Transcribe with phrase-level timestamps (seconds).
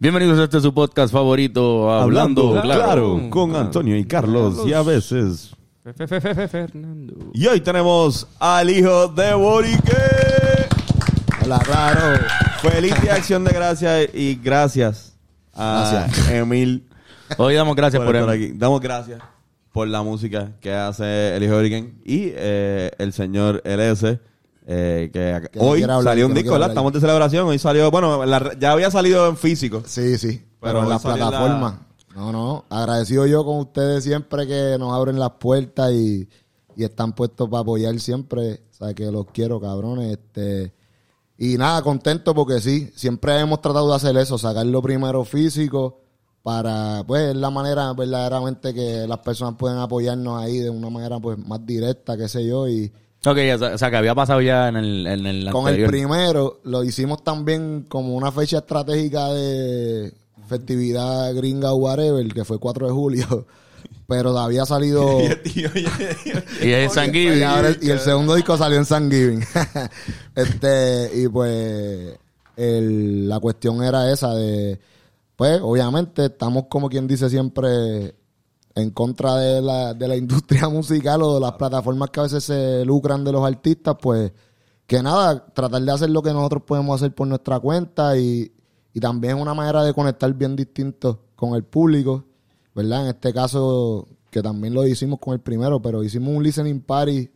[0.00, 2.84] Bienvenidos a este su podcast favorito, Hablando, Hablando, claro.
[2.84, 5.56] claro, con Antonio y Carlos, y a veces.
[5.82, 7.14] Fernando.
[7.34, 9.96] Y hoy tenemos al hijo de Borique.
[11.44, 12.20] Hola, claro.
[12.62, 15.16] Feliz día de acción de gracias y gracias
[15.52, 16.30] a Gracias.
[16.30, 16.86] Emil
[17.36, 18.44] Hoy damos gracias por por, estar el...
[18.44, 18.52] aquí.
[18.56, 19.20] Damos gracias
[19.72, 24.20] por la música que hace el hijo de Borique y eh, el señor LS.
[24.70, 26.54] Eh, que hoy hablar, salió un disco.
[26.56, 27.48] Estamos de celebración.
[27.48, 29.82] Hoy salió, bueno, la- ya había salido en físico.
[29.86, 30.44] Sí, sí.
[30.60, 31.86] Pero Pero, en la plataforma.
[32.14, 32.64] No, no.
[32.68, 36.28] Agradecido yo con ustedes siempre que nos abren las puertas y,
[36.76, 38.60] y están puestos para apoyar siempre.
[38.70, 40.18] O sea, que los quiero, cabrones.
[40.18, 40.74] Este.
[41.38, 46.00] Y nada, contento porque sí, siempre hemos tratado de hacer eso, sacarlo primero físico
[46.42, 51.18] para, pues, es la manera verdaderamente que las personas pueden apoyarnos ahí de una manera,
[51.20, 52.92] pues, más directa, qué sé yo, y
[53.26, 55.86] Ok, o sea, o sea, que había pasado ya en el, en el con el
[55.86, 60.12] primero lo hicimos también como una fecha estratégica de
[60.48, 63.46] festividad gringa o whatever, que fue 4 de julio,
[64.06, 65.18] pero había salido...
[66.62, 69.44] Y es San y, el- y el segundo disco salió en San Giving.
[70.34, 72.16] este, y pues
[72.56, 74.78] el- la cuestión era esa de,
[75.36, 78.14] pues obviamente estamos como quien dice siempre
[78.78, 82.44] en contra de la, de la industria musical o de las plataformas que a veces
[82.44, 84.32] se lucran de los artistas, pues
[84.86, 88.50] que nada, tratar de hacer lo que nosotros podemos hacer por nuestra cuenta y,
[88.94, 92.24] y también es una manera de conectar bien distinto con el público,
[92.74, 93.02] ¿verdad?
[93.02, 97.30] En este caso, que también lo hicimos con el primero, pero hicimos un listening party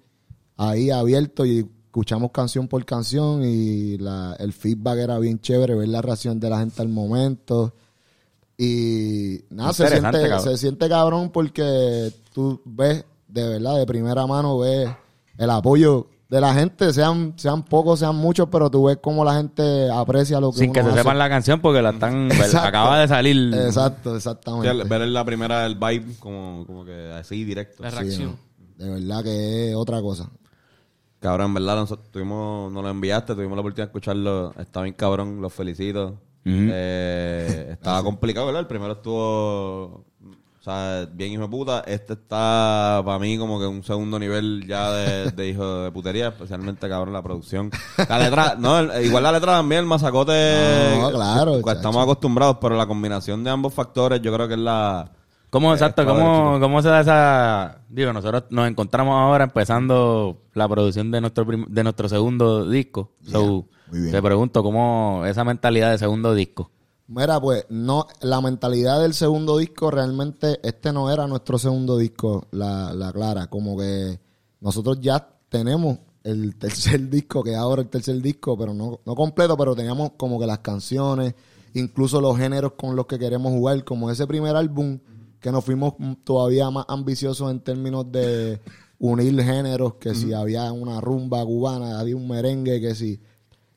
[0.56, 5.88] ahí abierto y escuchamos canción por canción y la, el feedback era bien chévere, ver
[5.88, 7.74] la reacción de la gente al momento.
[8.58, 10.40] Y nada, se siente, cabrón.
[10.42, 14.90] se siente cabrón porque tú ves, de verdad, de primera mano, ves
[15.38, 19.34] el apoyo de la gente, sean, sean pocos, sean muchos, pero tú ves cómo la
[19.34, 20.98] gente aprecia lo que Sin uno que se hace.
[20.98, 22.26] sepan la canción porque la están...
[22.32, 22.68] Exacto.
[22.68, 23.52] acaba de salir...
[23.54, 24.84] Exacto, exactamente.
[24.84, 27.82] ver la primera el vibe como, como que así directo.
[27.82, 28.36] La Sí, reacción.
[28.78, 30.30] no, de verdad que es otra cosa.
[31.20, 34.54] Cabrón, en verdad, nosotros tuvimos, nos lo enviaste, tuvimos la oportunidad de escucharlo.
[34.58, 36.18] Está bien cabrón, los felicito.
[36.44, 38.60] Eh, estaba complicado, ¿verdad?
[38.62, 40.04] El primero estuvo, o
[40.64, 41.80] sea, bien hijo de puta.
[41.86, 46.28] Este está, para mí, como que un segundo nivel ya de, de hijo de putería,
[46.28, 47.70] especialmente, cabrón, la producción.
[48.08, 50.98] La letra, no, el- igual la letra también, el masacote.
[51.00, 52.10] No, claro, pues, Estamos chacho.
[52.10, 55.10] acostumbrados, pero la combinación de ambos factores, yo creo que es la...
[55.50, 57.78] ¿Cómo, exacto, Eh, padre, cómo, cómo se da esa...
[57.90, 63.10] Digo, nosotros nos encontramos ahora empezando la producción de nuestro prim- de nuestro segundo disco.
[63.22, 64.12] So, muy bien.
[64.12, 66.70] te pregunto, ¿cómo esa mentalidad de segundo disco?
[67.08, 72.46] Mira, pues, no, la mentalidad del segundo disco, realmente, este no era nuestro segundo disco,
[72.52, 73.48] la, la clara.
[73.48, 74.18] Como que
[74.60, 79.14] nosotros ya tenemos el tercer disco, que es ahora el tercer disco, pero no, no
[79.14, 81.34] completo, pero teníamos como que las canciones,
[81.74, 84.98] incluso los géneros con los que queremos jugar, como ese primer álbum,
[85.40, 85.94] que nos fuimos
[86.24, 88.60] todavía más ambiciosos en términos de
[88.98, 93.20] unir géneros, que si había una rumba cubana, había un merengue, que si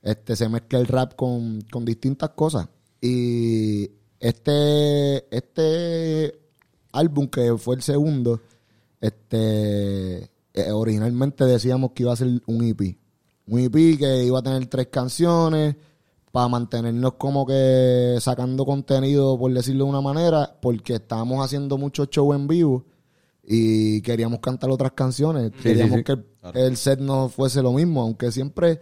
[0.05, 2.69] este se mezcla el rap con, con distintas cosas.
[3.01, 3.89] Y
[4.19, 6.39] este, este
[6.91, 8.39] álbum que fue el segundo,
[9.01, 12.97] este eh, originalmente decíamos que iba a ser un EP.
[13.47, 15.75] Un EP que iba a tener tres canciones
[16.31, 22.05] para mantenernos como que sacando contenido, por decirlo de una manera, porque estábamos haciendo mucho
[22.05, 22.85] show en vivo
[23.43, 25.51] y queríamos cantar otras canciones.
[25.63, 26.03] queríamos sí.
[26.03, 28.79] que el, el set no fuese lo mismo, aunque siempre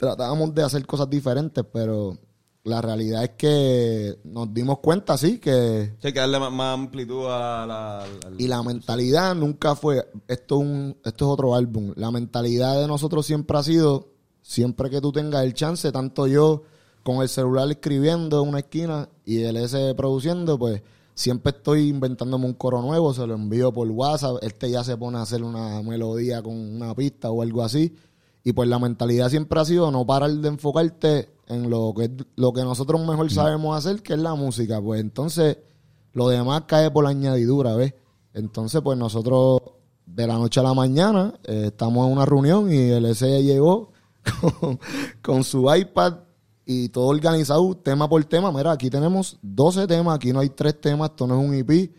[0.00, 2.16] tratábamos de hacer cosas diferentes, pero
[2.64, 5.94] la realidad es que nos dimos cuenta, sí, que...
[6.02, 7.98] Sí, que darle más, más amplitud a la...
[8.02, 11.92] al- Y la mentalidad nunca fue, esto es, un, esto es otro álbum.
[11.96, 14.08] La mentalidad de nosotros siempre ha sido,
[14.42, 16.62] siempre que tú tengas el chance, tanto yo
[17.02, 20.82] con el celular escribiendo en una esquina y el S produciendo, pues
[21.14, 25.18] siempre estoy inventándome un coro nuevo, se lo envío por WhatsApp, este ya se pone
[25.18, 27.94] a hacer una melodía con una pista o algo así.
[28.42, 32.52] Y pues la mentalidad siempre ha sido no parar de enfocarte en lo que, lo
[32.52, 34.80] que nosotros mejor sabemos hacer, que es la música.
[34.80, 35.58] Pues entonces
[36.12, 37.94] lo demás cae por la añadidura, ¿ves?
[38.32, 39.60] Entonces, pues nosotros
[40.06, 43.92] de la noche a la mañana eh, estamos en una reunión y el S llegó
[44.60, 44.78] con,
[45.22, 46.14] con su iPad
[46.64, 48.52] y todo organizado tema por tema.
[48.52, 51.92] Mira, aquí tenemos 12 temas, aquí no hay tres temas, esto no es un EP.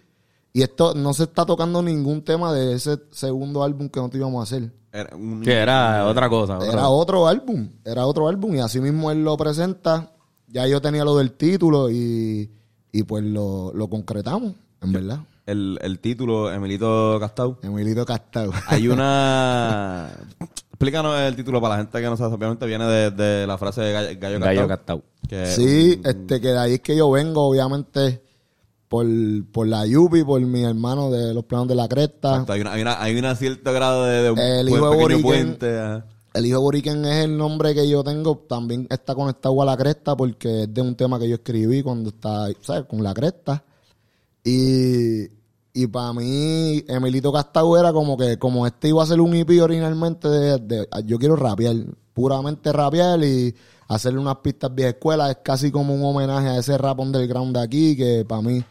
[0.53, 4.39] Y esto no se está tocando ningún tema de ese segundo álbum que nosotros íbamos
[4.39, 4.71] a hacer.
[4.93, 6.57] Era un- Que era otra cosa.
[6.57, 10.11] otra- Era otro álbum, era otro álbum y así mismo él lo presenta.
[10.47, 12.51] Ya yo tenía lo del título y,
[12.91, 15.19] y pues lo, lo concretamos, en verdad.
[15.45, 17.57] el, el título, Emilito Castau.
[17.63, 18.51] Emilito Castao.
[18.67, 20.09] Hay una...
[20.71, 22.33] Explícanos el título para la gente que no sabe.
[22.35, 26.57] Obviamente viene de, de la frase de Gallo, Gallo, Gallo que- Sí, este, que de
[26.57, 28.21] ahí es que yo vengo, obviamente,
[28.91, 29.07] por,
[29.53, 32.31] por la Yupi, por mi hermano de los planos de la cresta.
[32.31, 35.17] Exacto, hay, una, hay, una, hay un cierto grado de, de un El hijo de
[35.19, 35.79] puente.
[35.79, 36.05] ajá.
[36.33, 40.17] El hijo de es el nombre que yo tengo, también está conectado a la cresta
[40.17, 42.83] porque es de un tema que yo escribí cuando estaba, ¿sabes?
[42.83, 43.63] Con la cresta.
[44.43, 45.23] Y,
[45.73, 49.61] y para mí, Emilito Castau era como que, como este iba a ser un EP
[49.61, 51.77] originalmente, de, de- yo quiero rapear,
[52.13, 53.55] puramente rapear y
[53.87, 55.31] hacerle unas pistas vieja escuela.
[55.31, 58.61] Es casi como un homenaje a ese rap underground de aquí, que para mí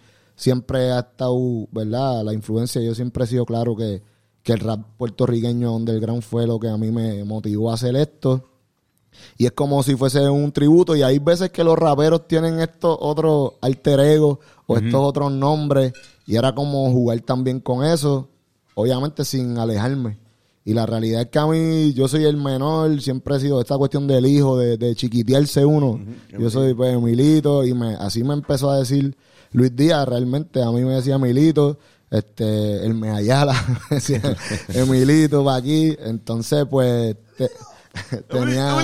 [0.40, 1.36] siempre ha estado,
[1.70, 2.24] ¿verdad?
[2.24, 4.02] La influencia, yo siempre he sido claro que,
[4.42, 8.48] que el rap puertorriqueño underground fue lo que a mí me motivó a hacer esto.
[9.36, 10.96] Y es como si fuese un tributo.
[10.96, 15.92] Y hay veces que los raperos tienen estos otros alter egos o estos otros nombres.
[16.26, 18.30] Y era como jugar también con eso.
[18.74, 20.18] Obviamente sin alejarme.
[20.64, 23.76] Y la realidad es que a mí, yo soy el menor, siempre he sido esta
[23.76, 26.00] cuestión del hijo, de, de chiquitearse uno.
[26.38, 29.16] Yo soy pues Emilito y me, así me empezó a decir
[29.52, 31.78] Luis Díaz, realmente a mí me decía Emilito,
[32.10, 33.54] este, el Meayala,
[33.90, 34.20] me decía
[34.68, 35.96] Emilito para aquí.
[36.00, 37.50] Entonces pues te-
[38.28, 38.74] tenía...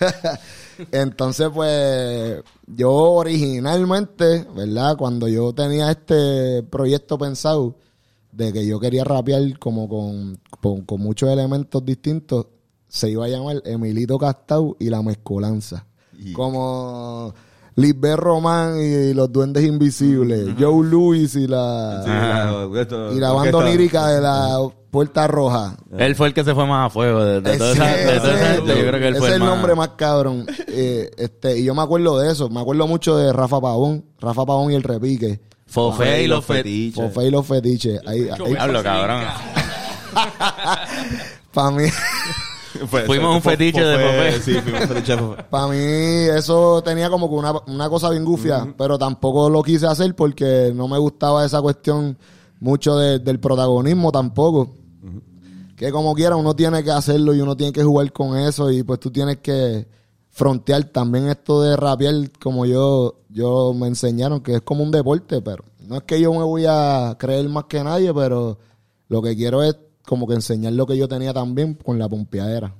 [0.90, 4.96] Entonces, pues, yo originalmente, ¿verdad?
[4.96, 7.76] Cuando yo tenía este proyecto pensado
[8.32, 12.46] de que yo quería rapear como con, con, con muchos elementos distintos,
[12.88, 15.86] se iba a llamar Emilito Castau y la Mezcolanza.
[16.32, 17.34] Como
[17.76, 23.32] Lisbeth Román y los Duendes Invisibles, Joe Louis y la, Sí, la- esto- y la
[23.32, 24.58] banda lírica de la
[24.90, 25.76] Puerta Roja.
[25.98, 28.20] Él fue el que se fue más a fuego de, de toda esa, Ese- de
[28.20, 28.68] toda esa gente.
[28.80, 29.48] Yo creo que él ese fue es el más...
[29.50, 30.46] nombre más cabrón.
[30.68, 32.48] Eh, este, y yo me acuerdo de eso.
[32.48, 34.04] Me acuerdo mucho de Rafa Pavón.
[34.20, 35.40] Rafa Pavón y el repique.
[35.66, 37.12] Fofé y los fetiches.
[37.12, 38.00] Fofé y los fetiches.
[38.06, 39.22] Ahí, ahí, Diablo, cabrón.
[41.52, 41.84] para mí,
[42.88, 44.40] Fue- Fuimos un fetiche de fue- Fofé.
[44.42, 45.42] Sí, fuimos un fetiche de Fofé.
[45.50, 48.74] para mí eso tenía como que una, una cosa bien gufia.
[48.76, 52.16] Pero tampoco lo quise hacer porque no me gustaba esa cuestión
[52.60, 54.74] mucho de- del protagonismo tampoco.
[55.76, 58.82] Que como quiera uno tiene que hacerlo y uno tiene que jugar con eso y
[58.84, 59.88] pues tú tienes que
[60.30, 65.42] frontear también esto de rapear como yo yo me enseñaron que es como un deporte,
[65.42, 68.56] pero no es que yo me voy a creer más que nadie, pero
[69.08, 72.74] lo que quiero es como que enseñar lo que yo tenía también con la pompeadera.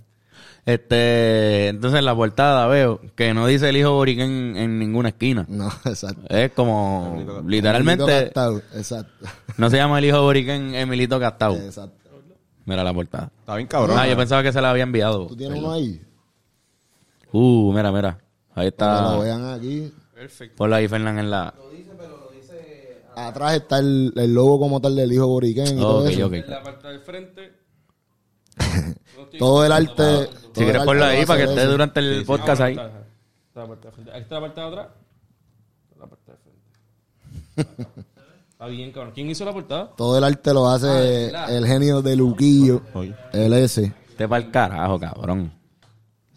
[0.66, 5.44] Este, entonces en la portada veo que no dice el hijo Boriken en ninguna esquina.
[5.48, 6.22] No, exacto.
[6.28, 9.26] Es como, Emilito literalmente, Castau, exacto.
[9.58, 11.54] no se llama el hijo Boriken Emilito Castau.
[11.56, 12.10] Exacto.
[12.66, 13.30] Mira la portada.
[13.40, 13.98] Está bien cabrón.
[13.98, 15.26] Ah, yo pensaba que se la había enviado.
[15.26, 16.00] ¿Tú tienes uno ahí?
[17.30, 18.18] Uh, mira, mira.
[18.54, 19.18] Ahí Que lo está.
[19.18, 19.92] vean aquí.
[20.56, 21.52] Ponlo ahí, Fernán, en la...
[23.16, 26.32] Atrás está el, el logo como tal del hijo Boriquén y todo eso.
[26.32, 27.52] En la parte del frente.
[29.38, 29.92] Todo el arte.
[29.94, 32.72] todo el Si quieres ponlo lo ahí para que de esté durante el podcast ahí.
[32.72, 32.86] Está,
[33.48, 34.10] está la parte frente.
[34.12, 34.86] Aquí está la parte de atrás.
[35.98, 36.38] La parte del
[37.64, 37.90] frente.
[38.50, 39.12] Está bien, cabrón.
[39.14, 39.90] ¿Quién hizo la portada?
[39.96, 42.82] Todo el arte lo hace Ah, el genio de Luquillo.
[43.32, 43.92] El S.
[44.10, 45.52] Este para el carajo, cabrón.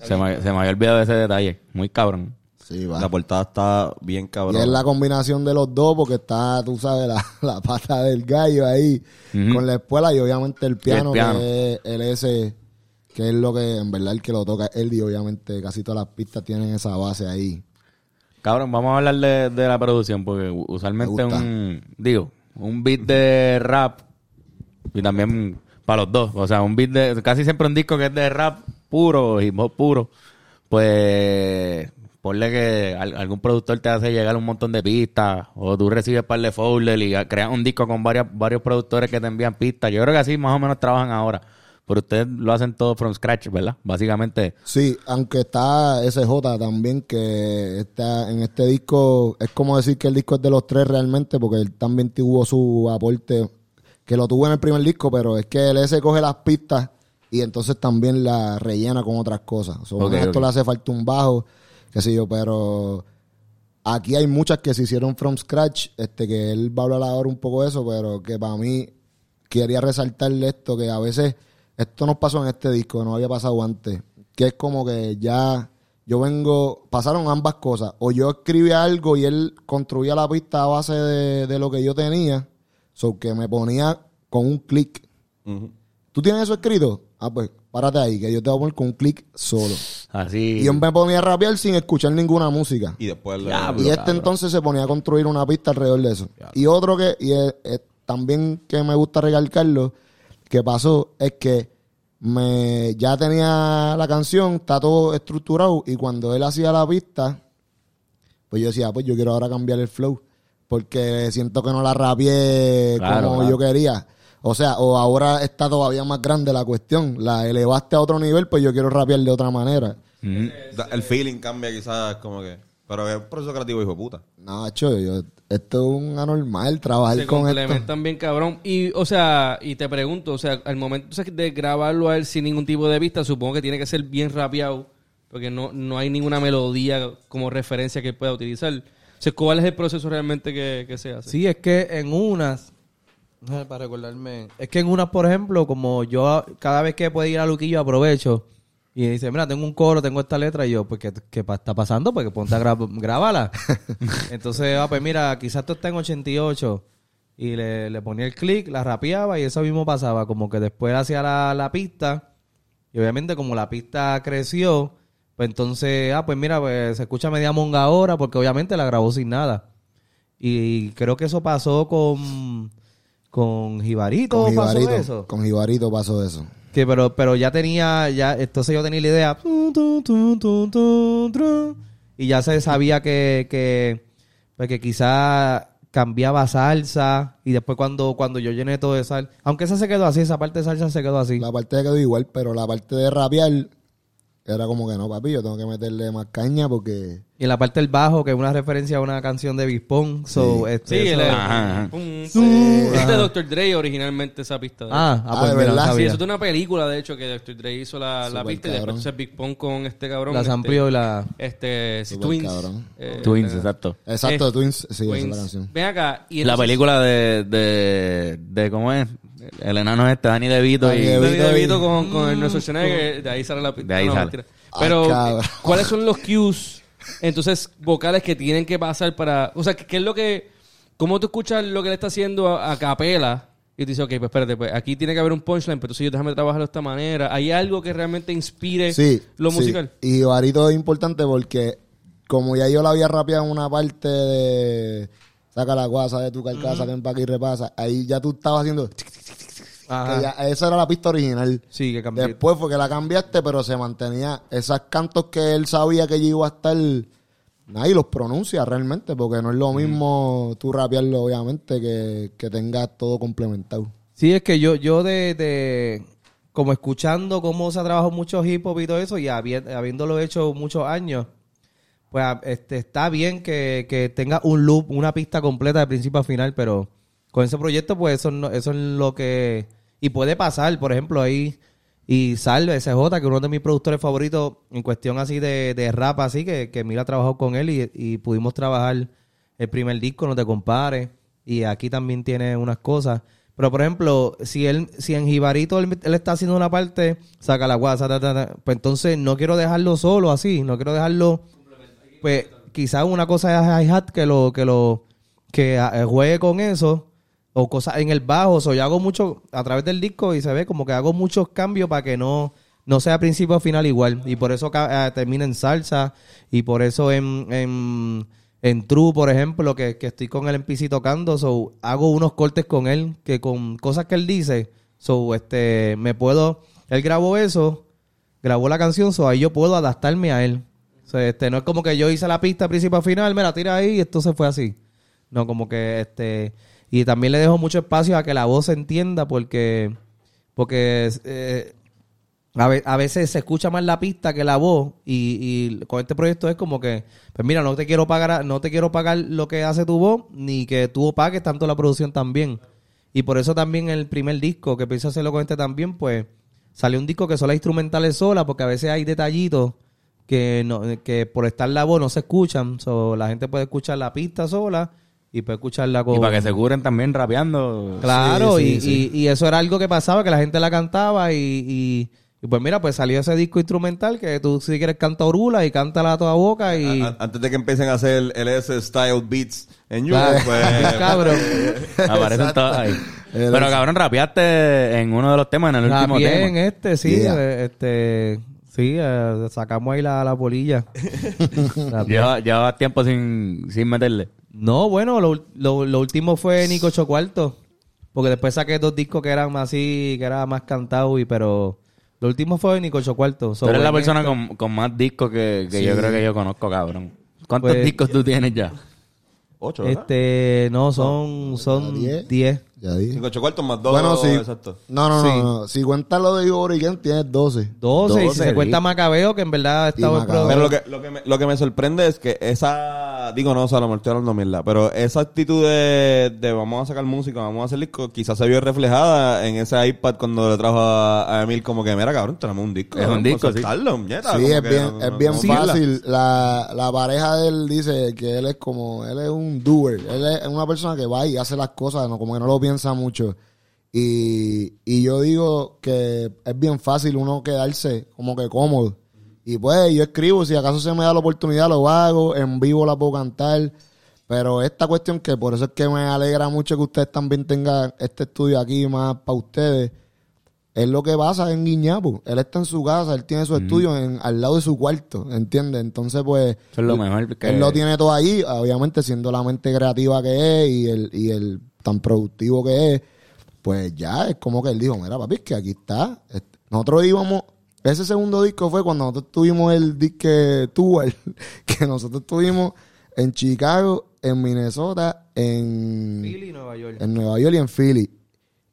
[0.01, 1.61] Se me, se me había olvidado ese detalle.
[1.73, 2.35] Muy cabrón.
[2.67, 2.99] Sí, va.
[2.99, 4.61] La portada está bien Y cabrón.
[4.61, 8.65] es la combinación de los dos porque está, tú sabes, la, la pata del gallo
[8.65, 11.39] ahí con la espuela y obviamente el piano, piano.
[11.39, 12.55] que es el S,
[13.13, 15.81] que es lo que en verdad el que lo toca es él y obviamente casi
[15.81, 17.63] todas las pistas tienen esa base ahí.
[18.41, 21.81] Cabrón, vamos a hablar de, de la producción porque usualmente un...
[21.97, 24.01] Digo, un beat de rap
[24.93, 26.31] y también para los dos.
[26.35, 27.21] O sea, un beat de...
[27.23, 28.59] Casi siempre un disco que es de rap
[28.89, 30.09] puro, hip hop puro.
[30.67, 31.91] Pues...
[32.27, 36.23] Ponle que al- algún productor te hace llegar un montón de pistas o tú recibes
[36.23, 39.91] par de folder y creas un disco con varias, varios productores que te envían pistas.
[39.93, 41.41] Yo creo que así más o menos trabajan ahora.
[41.85, 43.77] Pero ustedes lo hacen todo from scratch, ¿verdad?
[43.81, 44.55] Básicamente...
[44.65, 50.13] Sí, aunque está SJ también, que está en este disco, es como decir que el
[50.15, 53.49] disco es de los tres realmente, porque él también tuvo su aporte,
[54.03, 56.89] que lo tuvo en el primer disco, pero es que el S coge las pistas
[57.31, 59.77] y entonces también la rellena con otras cosas.
[59.81, 61.45] O sea, Ok, a esto le hace falta un bajo,
[61.91, 63.05] qué sé yo, pero
[63.83, 67.29] aquí hay muchas que se hicieron from scratch, este que él va a hablar ahora
[67.29, 68.87] un poco de eso, pero que para mí
[69.49, 71.35] quería resaltarle esto, que a veces
[71.77, 74.01] esto nos pasó en este disco, no había pasado antes,
[74.35, 75.69] que es como que ya
[76.05, 80.67] yo vengo, pasaron ambas cosas, o yo escribía algo y él construía la pista a
[80.67, 82.47] base de, de lo que yo tenía,
[82.93, 85.07] so que me ponía con un clic.
[85.45, 85.71] Ujú.
[86.11, 87.03] ¿Tú tienes eso escrito?
[87.19, 89.73] Ah, pues párate ahí, que yo te voy a poner con un clic solo.
[90.11, 90.59] Así...
[90.59, 92.95] Y yo me ponía a rapear sin escuchar ninguna música.
[92.99, 94.15] Y después le- Y este cabrón.
[94.17, 96.29] entonces se ponía a construir una pista alrededor de eso.
[96.53, 99.93] Y otro que, y es- es también que me gusta recalcarlo,
[100.49, 101.69] que pasó, es que
[102.19, 107.41] me ya tenía la canción, está todo estructurado y cuando él hacía la pista,
[108.49, 110.21] pues yo decía, pues yo quiero ahora cambiar el flow
[110.67, 111.93] porque siento que no la
[112.97, 113.49] Claro, como claro.
[113.51, 114.07] yo quería.
[114.41, 118.47] O sea, o ahora está todavía más grande la cuestión, la elevaste a otro nivel,
[118.47, 119.95] pues yo quiero rapear de otra manera.
[120.75, 122.57] Da- El feeling cambia quizás como que...
[122.87, 124.21] Pero es un proceso creativo, hijo de puta.
[124.37, 127.47] Nacho, yo, esto es un anormal trabajar Se con esto.
[127.47, 128.59] complementan bien cabrón.
[128.63, 132.15] Y, o sea, y te pregunto, o sea, al momento o sea, de grabarlo a
[132.15, 134.87] él sin ningún tipo de vista, supongo que tiene que ser bien rapeado,
[135.29, 138.71] porque no, no hay ninguna melodía como referencia que él pueda utilizar.
[138.73, 138.81] O
[139.21, 141.29] sea, ¿cuál es el proceso realmente que, que se hace?
[141.29, 142.73] Sí, es que en unas, eh,
[143.67, 147.39] para recordarme, es que en unas, por ejemplo, como yo cada vez que puedo ir
[147.39, 148.47] a Luquillo aprovecho
[148.95, 151.75] y dice, mira, tengo un coro, tengo esta letra, y yo, pues, ¿qué, qué está
[151.75, 152.11] pasando?
[152.13, 153.51] Pues que ponte a gra- grábala.
[154.31, 156.83] Entonces, ah, pues mira, quizás esto está en 88
[157.37, 160.95] y le, le ponía el clic, la rapeaba y eso mismo pasaba, como que después
[160.95, 162.33] hacía la, la pista
[162.91, 164.95] y obviamente como la pista creció,
[165.35, 169.11] pues entonces, ah, pues mira, pues se escucha media monga ahora porque obviamente la grabó
[169.11, 169.69] sin nada.
[170.39, 172.71] Y creo que eso pasó con
[173.37, 175.27] con Jibarito, Con pasó Jibarito, eso.
[175.27, 176.47] con Jibarito pasó eso.
[176.73, 179.37] Que pero pero ya tenía ya entonces yo tenía la idea
[182.17, 184.07] y ya se sabía que que
[184.55, 189.65] pues que quizá cambiaba salsa y después cuando cuando yo llené todo de sal, aunque
[189.65, 191.37] esa se quedó así, esa parte de salsa se quedó así.
[191.37, 193.69] La parte quedó igual, pero la parte de rapear
[194.45, 197.21] era como que no, papi, yo tengo que meterle más caña porque...
[197.39, 200.25] Y en la parte del bajo, que es una referencia a una canción de Bispong.
[200.27, 200.73] So, Sí.
[200.73, 201.89] este, Sí, eso- el, Ajá, ajá.
[201.91, 202.87] Sí.
[202.95, 203.13] Es de.
[203.15, 203.47] Dr.
[203.47, 204.85] Dre originalmente esa pista.
[204.85, 205.95] de Ah, ah, Ah, pues ¿de mira, verdad?
[205.95, 207.55] Sí, eso es una película, de hecho, que Dr.
[207.57, 210.35] Dre hizo la, la pista y después entonces Big Pong con este cabrón.
[210.35, 211.25] Este, amplió y la...
[211.37, 212.51] Este, Twins.
[212.97, 213.97] Eh, Twins, eh, exacto.
[214.07, 215.29] Exacto, Eh, Twins, sí, esa es Twins.
[215.29, 215.69] la canción.
[215.71, 216.25] Ven acá.
[216.31, 219.07] Y La película de, de, de, ¿cómo es?
[219.61, 221.05] El enano este, Danny DeVito Danny y...
[221.05, 221.43] DeVito.
[221.43, 224.25] Danny DeVito y- con, con el Schwarzenegger, de ahí sale la De ahí no, sale.
[224.25, 224.45] mentira.
[224.79, 225.41] Pero, cabrón.
[225.61, 226.83] ¿cuáles son los cues,
[227.21, 229.51] entonces, vocales que tienen que pasar para...
[229.55, 230.51] O sea, ¿qué es lo que...
[230.97, 233.49] ¿Cómo tú escuchas lo que le está haciendo a, a capela?
[233.77, 236.05] Y tú dices, ok, pues espérate, pues aquí tiene que haber un punchline, pero entonces
[236.05, 237.31] yo déjame trabajarlo de esta manera.
[237.31, 239.21] ¿Hay algo que realmente inspire Sí.
[239.37, 239.57] lo sí.
[239.57, 239.91] musical?
[240.01, 241.77] Y Jibarito es importante porque
[242.27, 245.09] como ya yo la había rapeado en una parte de...
[245.53, 247.73] Saca la guasa de tu carcasa, ven pa' aquí y repasa.
[247.77, 248.89] Ahí ya tú estabas haciendo...
[249.87, 250.15] Ajá.
[250.15, 251.61] que ya- esa era la pista original.
[251.69, 252.27] Sí, que cambió.
[252.27, 256.25] Después fue que la cambiaste, pero se mantenía esos cantos que él sabía que yo
[256.27, 256.75] iba a estar.
[257.67, 262.97] Nadie los pronuncia realmente, porque no es lo mismo tú rapearlo, obviamente, que, que tengas
[262.97, 263.91] todo complementado.
[264.13, 266.05] Sí, es que yo, yo de, de-
[266.53, 270.17] como escuchando cómo se ha trabajado mucho hip hop y todo eso, y habi- habiéndolo
[270.19, 271.27] hecho muchos años,
[272.09, 276.23] pues este, está bien que, que tenga un loop, una pista completa de principio a
[276.23, 276.87] final, pero
[277.31, 279.67] con ese proyecto, pues eso, no- eso es lo que...
[279.99, 281.59] Y puede pasar, por ejemplo, ahí...
[282.09, 286.21] Y Salve, SJ, que uno de mis productores favoritos en cuestión así de, de rap,
[286.21, 289.09] así que, que Mira trabajó con él y, y pudimos trabajar
[289.57, 291.09] el primer disco, No Te Compares,
[291.43, 293.23] y aquí también tiene unas cosas.
[293.57, 297.67] Pero, por ejemplo, si él si en Jibarito él, él está haciendo una parte, saca
[297.67, 301.41] la guasa, ta, ta, ta, pues entonces no quiero dejarlo solo así, no quiero dejarlo...
[302.21, 305.05] Pues quizás una cosa es hi-hat que lo que lo
[305.51, 307.06] que eh, juegue con eso
[307.59, 310.53] o cosas en el bajo, o yo hago mucho a través del disco y se
[310.53, 312.53] ve como que hago muchos cambios para que no
[312.85, 316.13] no sea principio a final igual y por eso eh, termina en salsa
[316.51, 318.27] y por eso en, en,
[318.61, 322.33] en True, por ejemplo, que, que estoy con él en PC tocando, so, hago unos
[322.33, 327.37] cortes con él que con cosas que él dice, so, este, me puedo, él grabó
[327.37, 327.87] eso,
[328.43, 330.63] grabó la canción, so, ahí yo puedo adaptarme a él.
[331.05, 333.41] O sea, este, no es como que yo hice la pista principio a final, me
[333.41, 334.75] la tira ahí y esto se fue así.
[335.29, 336.53] No, como que este.
[336.89, 339.95] Y también le dejo mucho espacio a que la voz se entienda porque.
[340.53, 341.73] Porque eh,
[342.55, 344.93] a, ve- a veces se escucha más la pista que la voz.
[345.05, 347.03] Y, y con este proyecto es como que.
[347.33, 350.23] Pues mira, no te quiero pagar, no te quiero pagar lo que hace tu voz,
[350.31, 352.59] ni que tú pagues tanto la producción también.
[353.13, 356.25] Y por eso también el primer disco, que pienso hacerlo con este también, pues
[356.71, 359.73] salió un disco que son las instrumentales solas, porque a veces hay detallitos
[360.27, 362.79] que no, que por estar la voz no se escuchan.
[362.79, 364.91] So, la gente puede escuchar la pista sola
[365.37, 366.15] y puede escucharla con...
[366.15, 367.97] Y para que se curen también rapeando.
[368.01, 370.69] Claro, Sí, y, sí, y- y eso era algo que pasaba, que la gente la
[370.71, 371.35] cantaba y,
[371.67, 375.65] y- y pues mira, pues salió ese disco instrumental que tú si quieres canta orula
[375.65, 377.01] y cántala a toda boca y...
[377.01, 380.39] A- a- Antes de que empiecen a hacer LS Style Beats en YouTube, Claro.
[380.45, 380.93] pues...
[380.99, 381.35] cabrón.
[382.09, 382.93] Aparecen todos ahí.
[383.33, 386.29] Pero cabrón, rapeaste en uno de los temas, en el último tema.
[386.47, 387.35] en este, sí, Yeah.
[387.37, 388.39] eh, este...
[388.69, 390.85] Sí, eh, sacamos ahí la, la polilla.
[391.91, 392.05] Rapié.
[392.07, 394.29] Lleva, lleva tiempo sin, sin meterle.
[394.51, 397.55] No, bueno, lo, lo- lo último fue Nico Chocuarto.
[398.13, 401.77] Porque después saqué dos discos que eran más así, que era más cantado, y pero
[402.19, 403.53] Lo último fue Nico Cuarto.
[403.53, 406.67] Tú eres la persona con, con más discos que, que yo creo que yo conozco,
[406.69, 407.11] cabrón.
[407.47, 408.73] ¿Cuántos Pues- discos tú tienes ya?
[409.59, 410.01] Ocho, ¿verdad?
[410.01, 412.27] Este, no, son, son diez.
[412.27, 412.61] 10.
[412.79, 413.13] Ya dije.
[413.13, 413.91] Cinco ocho cuartos más dos.
[413.91, 414.27] Bueno, sí.
[414.27, 414.77] Exacto.
[414.87, 415.27] No, no, Sí.
[415.29, 415.67] no, no.
[415.67, 417.73] Si cuentas lo de Igor Origen, tienes 12.
[417.79, 418.83] 12, y si 12, se cuenta sí.
[418.83, 420.47] Macabeo, que en verdad ha estado Macabeo.
[420.47, 423.63] Pero lo que, lo, que me, lo que me sorprende es que esa, digo no,
[423.63, 426.85] o sea, a lo mejor estoy hablando mierda, pero esa actitud de, de vamos a
[426.85, 430.57] sacar música, vamos a hacer disco, quizás se vio reflejada en ese iPad cuando le
[430.57, 432.99] trajo a, a Emil como que, mira cabrón, tenemos un disco.
[432.99, 433.53] Es un disco, sí.
[433.55, 436.01] soltarlo, muñeca", Sí, es que bien, no- es bien no- fácil.
[436.05, 439.99] La, la pareja de él dice que él es como, él es un doer.
[440.07, 442.59] Él es una persona que va y hace las cosas, no, como que no lo
[442.59, 443.35] piensa mucho.
[443.91, 448.97] Y, y yo digo que es bien fácil uno quedarse como que cómodo.
[449.45, 452.85] Y pues yo escribo, si acaso se me da la oportunidad lo hago, en vivo
[452.85, 453.71] la puedo cantar.
[454.27, 457.93] Pero esta cuestión que por eso es que me alegra mucho que ustedes también tengan
[457.97, 459.91] este estudio aquí más para ustedes.
[460.73, 462.21] Es lo que pasa en Guiñapo.
[462.25, 465.25] Él está en su casa, él tiene su estudio en, al lado de su cuarto,
[465.31, 465.81] ¿entiendes?
[465.81, 467.49] Entonces, pues, Eso es lo mejor que...
[467.49, 471.31] él lo tiene todo ahí, obviamente siendo la mente creativa que es y el, y
[471.31, 473.01] el tan productivo que es,
[473.61, 476.21] pues ya es como que él dijo, mira papi, es que aquí está.
[476.69, 477.43] Nosotros íbamos,
[477.81, 481.05] ese segundo disco fue cuando nosotros tuvimos el disque tour,
[481.65, 482.73] que nosotros tuvimos
[483.15, 486.97] en Chicago, en Minnesota, en, Philly, Nueva York.
[486.99, 488.09] en Nueva York y en Philly.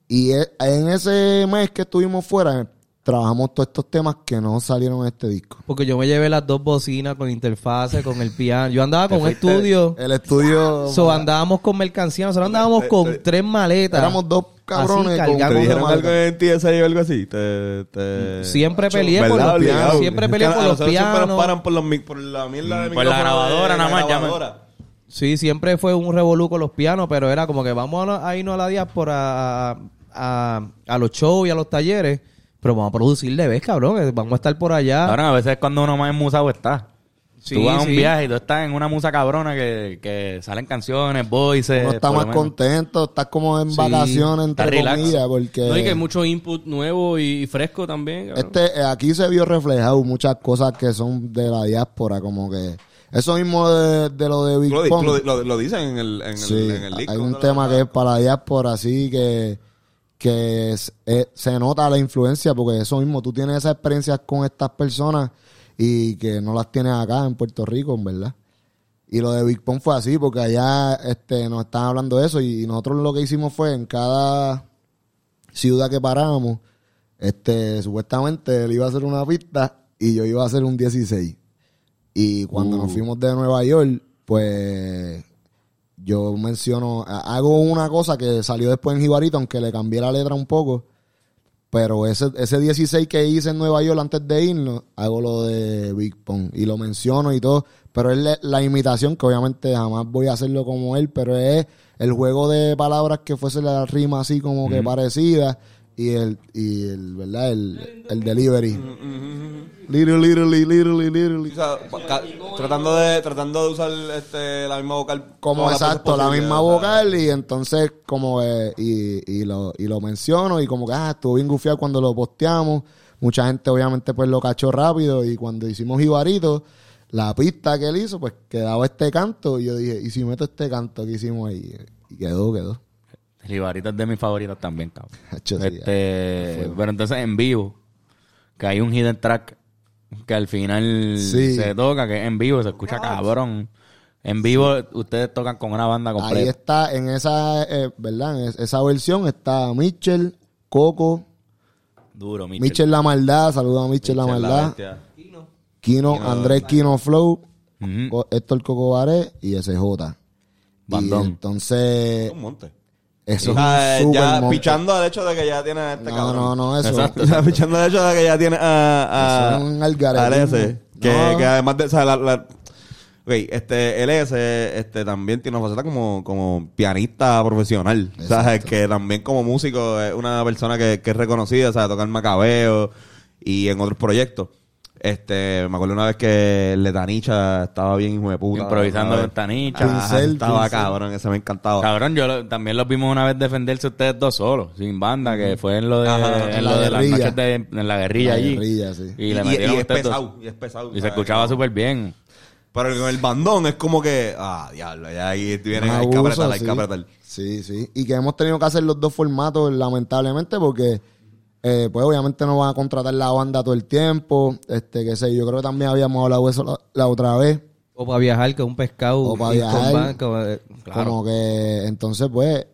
[0.09, 2.68] Y e- en ese mes que estuvimos fuera,
[3.04, 5.58] trabajamos todos estos temas que no salieron en este disco.
[5.66, 8.68] Porque yo me llevé las dos bocinas con interfase, con el piano.
[8.73, 9.94] Yo andaba con un estudio.
[9.99, 10.88] El estudio...
[10.88, 12.26] So, andábamos con mercancía.
[12.26, 14.00] Nosotros andábamos con tres maletas.
[14.00, 17.26] Éramos dos cabrones Así, con- ¿Te dijeron algo en TSA o algo así?
[17.26, 18.44] Te, te...
[18.44, 19.99] Siempre peleé por los pianos.
[19.99, 21.37] Siempre peleé por los nosotros Siempre nos pianos.
[21.38, 24.61] paran por, los, por la mierda de Mm, por la grabadora de nada más, grabadora.
[25.08, 28.37] Sí, siempre fue un revolú con los pianos, pero era como que vamos a, a
[28.37, 29.78] irnos a la diáspora a,
[30.14, 32.20] a, a los shows y a los talleres,
[32.64, 34.02] pero vamos a producir de vez, cabrón.
[34.02, 35.06] eh, Vamos a estar por allá.
[35.09, 36.88] Ahora, a veces es cuando uno más musado está.
[37.38, 37.97] Sí, tú vas a un sí.
[37.97, 41.83] viaje y tú estás en una musa cabrona que, que salen canciones, voices.
[41.85, 45.91] Uno está más contento, estás como en Sí, vacaciones, entre comillas, porque No, y que
[45.91, 48.28] hay mucho input nuevo y fresco también.
[48.28, 48.47] cabrón.
[48.47, 52.78] este, eh, aquí se vio reflejado muchas cosas que son de la diáspora, como que
[53.12, 56.28] eso mismo de, de lo de Big Lo, lo, lo- lo dicen en el, en
[56.30, 59.58] el, Sí, en el hay un tema que es para la diáspora, así que,
[60.18, 64.44] que es- eh, se nota la influencia, porque eso mismo, tú tienes esas experiencias con
[64.44, 65.30] estas personas
[65.76, 68.34] y que no las tienes acá en Puerto Rico, en verdad.
[69.08, 72.40] Y lo de Big Pong fue así, porque allá este, nos estaban hablando de eso
[72.40, 74.64] y nosotros lo que hicimos fue en cada
[75.52, 76.58] ciudad que parábamos,
[77.18, 81.36] este, supuestamente él iba a hacer una pista y yo iba a hacer un 16.
[82.12, 85.24] Y cuando nos fuimos de Nueva York, pues
[86.04, 90.12] yo menciono, ha- hago una cosa que salió después en Jibarito, aunque le cambié la
[90.12, 90.84] letra un poco.
[91.71, 95.93] Pero ese, ese 16 que hice en Nueva York antes de irnos, hago lo de
[95.93, 97.64] Big Pong y lo menciono y todo.
[97.90, 101.67] Pero es la, la imitación, que obviamente jamás voy a hacerlo como él, pero es
[101.99, 105.58] el juego de palabras que fuese la rima así como que parecida
[105.97, 107.50] y el, y el, ¿verdad?
[107.52, 108.73] El, el delivery.
[109.86, 111.50] Literally, literally, literally, literally.
[111.50, 112.23] O sea, ca-
[112.56, 115.36] tratando de tratando de usar este, la misma vocal.
[115.40, 118.73] como todas las exacto, veces la posible, misma o sea, vocal y entonces como eh,
[118.78, 122.14] y, y lo, y lo menciono y como que ah, estuvo bien gufiado cuando lo
[122.14, 122.82] posteamos.
[123.20, 126.64] Mucha gente obviamente pues lo cachó rápido y cuando hicimos Jibarito,
[127.10, 130.44] la pista que él hizo pues quedaba este canto y yo dije, ¿y si meto
[130.44, 131.75] este canto que hicimos ahí?
[132.10, 132.80] Y quedó, quedó.
[133.42, 135.12] Jibarito es de mis favoritos también, cabrón.
[135.30, 137.75] Hacho, sí, Este, pero entonces en vivo,
[138.58, 139.56] que hay un hidden track
[140.26, 141.54] que al final Sí.
[141.54, 143.68] se toca, que en vivo, se escucha cabrón.
[144.22, 146.50] En vivo ustedes tocan con una banda Ahí completa.
[146.50, 148.40] está, en esa, eh, ¿verdad?
[148.40, 150.36] En es- esa versión está Mitchell,
[150.70, 151.24] Coco,
[152.14, 152.62] Duro, Mitchell.
[152.62, 154.98] Mitchell La Maldad, saluda a Mitchell, La Michel, la Maldad, bestia.
[155.80, 157.40] Kino, Andrés Kino Flow,
[157.80, 158.08] Ujú.
[158.10, 160.16] Co- Héctor Coco Baré y SJ.
[160.86, 161.22] Bandón.
[161.22, 162.70] Y entonces, Un monte.
[163.26, 164.56] Eso sea, es un ya monte.
[164.56, 166.37] pichando al hecho de que ya tiene este No, cabrón.
[166.37, 166.89] no, no, eso.
[166.91, 167.23] Exacto.
[167.23, 170.26] O sea, pichando al hecho de que ya tiene a, a, Eso es un algaretismo.
[170.56, 170.78] al S.
[171.00, 171.37] Que, No.
[171.39, 172.34] que además de, o sea, la, la-
[173.26, 178.13] ok, este, el S, este, también tiene una faceta como, como pianista profesional.
[178.19, 178.67] O sea, Exacto.
[178.69, 182.10] que también como músico es una persona que, que es reconocida, o sea, toca en
[182.10, 182.91] Macabeo
[183.41, 184.49] y en otros proyectos.
[185.04, 188.62] Este, me acuerdo una vez que el de Tanicha estaba bien hijo de puta.
[188.62, 189.84] Improvisando en Tanicha.
[189.84, 190.71] Ah, Pincel, estaba pincel.
[190.71, 191.82] cabrón, ese me encantaba.
[191.82, 195.58] Cabrón, yo lo- también los vimos una vez defenderse ustedes dos solos, sin banda, que
[195.58, 196.45] fue en lo de, Ajá.
[196.49, 197.19] en En lo la de las guerrilla.
[197.19, 198.54] noches de en la guerrilla La allí.
[198.54, 199.14] guerrilla, sí.
[199.19, 200.12] Y le Y- metieron y es ustedes dos.
[200.14, 201.12] pesado, y es pesado, Y se ¿sabes?
[201.12, 202.14] escuchaba súper bien.
[202.73, 206.50] Pero con el bandón es como que, ah, diablo, ya ahí vienen, hay que apretar,
[206.50, 207.04] hay que apretar.
[207.23, 207.90] Sí, sí.
[207.95, 211.00] Y que hemos tenido que hacer los dos formatos, lamentablemente, porque
[211.66, 214.54] Eh, pues obviamente no van a contratar la banda todo el tiempo.
[214.68, 217.60] Este, que sé, yo creo que también habíamos hablado de eso la, la otra vez.
[217.94, 219.22] O para viajar, que un pescado.
[219.22, 220.14] O para viajar.
[220.46, 220.60] eh,
[220.92, 222.66] Como que, entonces, pues,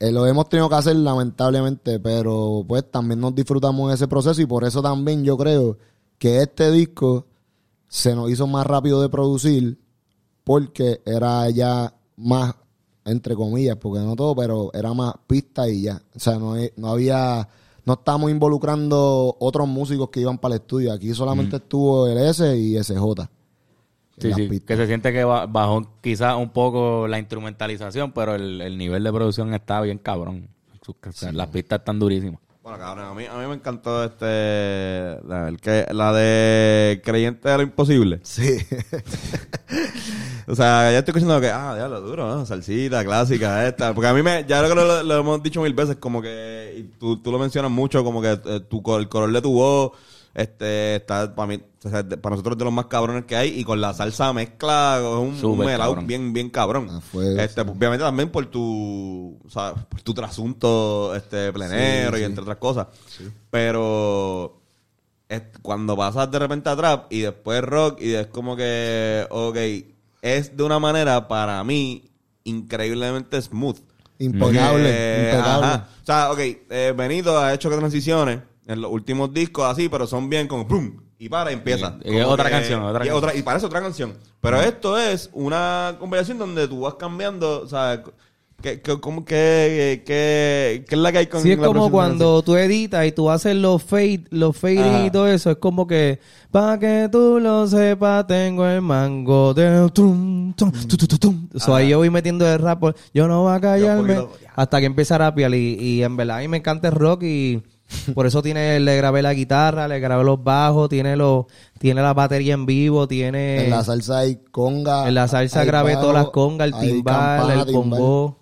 [0.00, 4.42] eh, lo hemos tenido que hacer lamentablemente, pero pues también nos disfrutamos en ese proceso
[4.42, 5.78] y por eso también yo creo
[6.18, 7.26] que este disco
[7.86, 9.78] se nos hizo más rápido de producir
[10.42, 12.54] porque era ya más,
[13.04, 16.02] entre comillas, porque no todo, pero era más pista y ya.
[16.16, 17.48] O sea, no, no había,
[17.84, 20.92] no estábamos involucrando otros músicos que iban para el estudio.
[20.92, 23.28] Aquí solamente estuvo el S y SJ.
[24.18, 24.66] Sí, sí, pistas.
[24.66, 29.02] que se siente que ba- bajó quizás un poco la instrumentalización, pero el, el nivel
[29.02, 30.48] de producción está bien cabrón.
[30.82, 32.40] Sus- o sea, Las pistas están durísimas.
[32.62, 35.18] Bueno, cabrón, a mí, a mí me encantó este.
[35.26, 38.20] La, el que, la de Creyente de lo Imposible.
[38.22, 38.58] Sí.
[40.48, 42.44] O sea, ya estoy escuchando que, ah, ya lo duro, ¿no?
[42.44, 43.94] Salsita, clásica, esta.
[43.94, 46.74] Porque a mí me, ya lo que lo, lo hemos dicho mil veces, como que,
[46.78, 49.92] y tú, tú lo mencionas mucho, como que eh, tu, el color de tu voz,
[50.34, 53.64] este, está para mí, o sea, para nosotros de los más cabrones que hay, y
[53.64, 56.06] con la salsa mezcla, es un, melao cabrón.
[56.06, 56.88] bien, bien cabrón.
[56.90, 62.18] A fuego, este, pues, obviamente también por tu, o sea, por tu trasunto, este, plenero
[62.18, 62.86] y entre otras cosas.
[63.50, 64.62] Pero,
[65.28, 69.56] es cuando pasas de repente a trap y después rock y es como que, ok,
[70.22, 72.10] es de una manera para mí
[72.44, 73.78] increíblemente smooth.
[74.18, 75.66] Impecable, Porque, impecable.
[75.66, 75.88] ajá.
[76.02, 80.06] O sea, ok, eh, Benito ha hecho que transiciones en los últimos discos así, pero
[80.06, 80.96] son bien como ¡pum!
[81.18, 81.98] Y para y empieza.
[82.04, 83.16] Y- y es Como otra que- canción, otra y, canción.
[83.16, 84.14] otra- y parece otra canción.
[84.40, 88.02] Pero esto es una conversación donde tú vas cambiando, o sea,
[88.60, 91.90] ¿qué, qué, cómo- qué, qué- qué es la que hay con Sí, es la como
[91.92, 95.06] cuando tú editas y tú haces los fade, los Ajá.
[95.06, 95.50] y todo eso.
[95.52, 96.18] Es como que,
[96.50, 101.48] para que tú lo sepas, tengo el mango del tum, tum, tu, tu, tu, tum.
[101.56, 102.80] So, ahí yo voy metiendo el rap.
[102.80, 105.54] por- Yo no voy a callarme poquito, hasta que empieza a rapear.
[105.54, 107.62] Y, y en verdad a mí me encanta el rock y
[108.14, 111.46] por eso tiene, le grabé la guitarra, le grabé los bajos, tiene los,
[111.78, 113.64] tiene la batería en vivo, tiene...
[113.64, 115.08] En la salsa hay conga.
[115.08, 118.38] En la salsa grabé bajo, todas las congas, el timbal, campana, el bongo.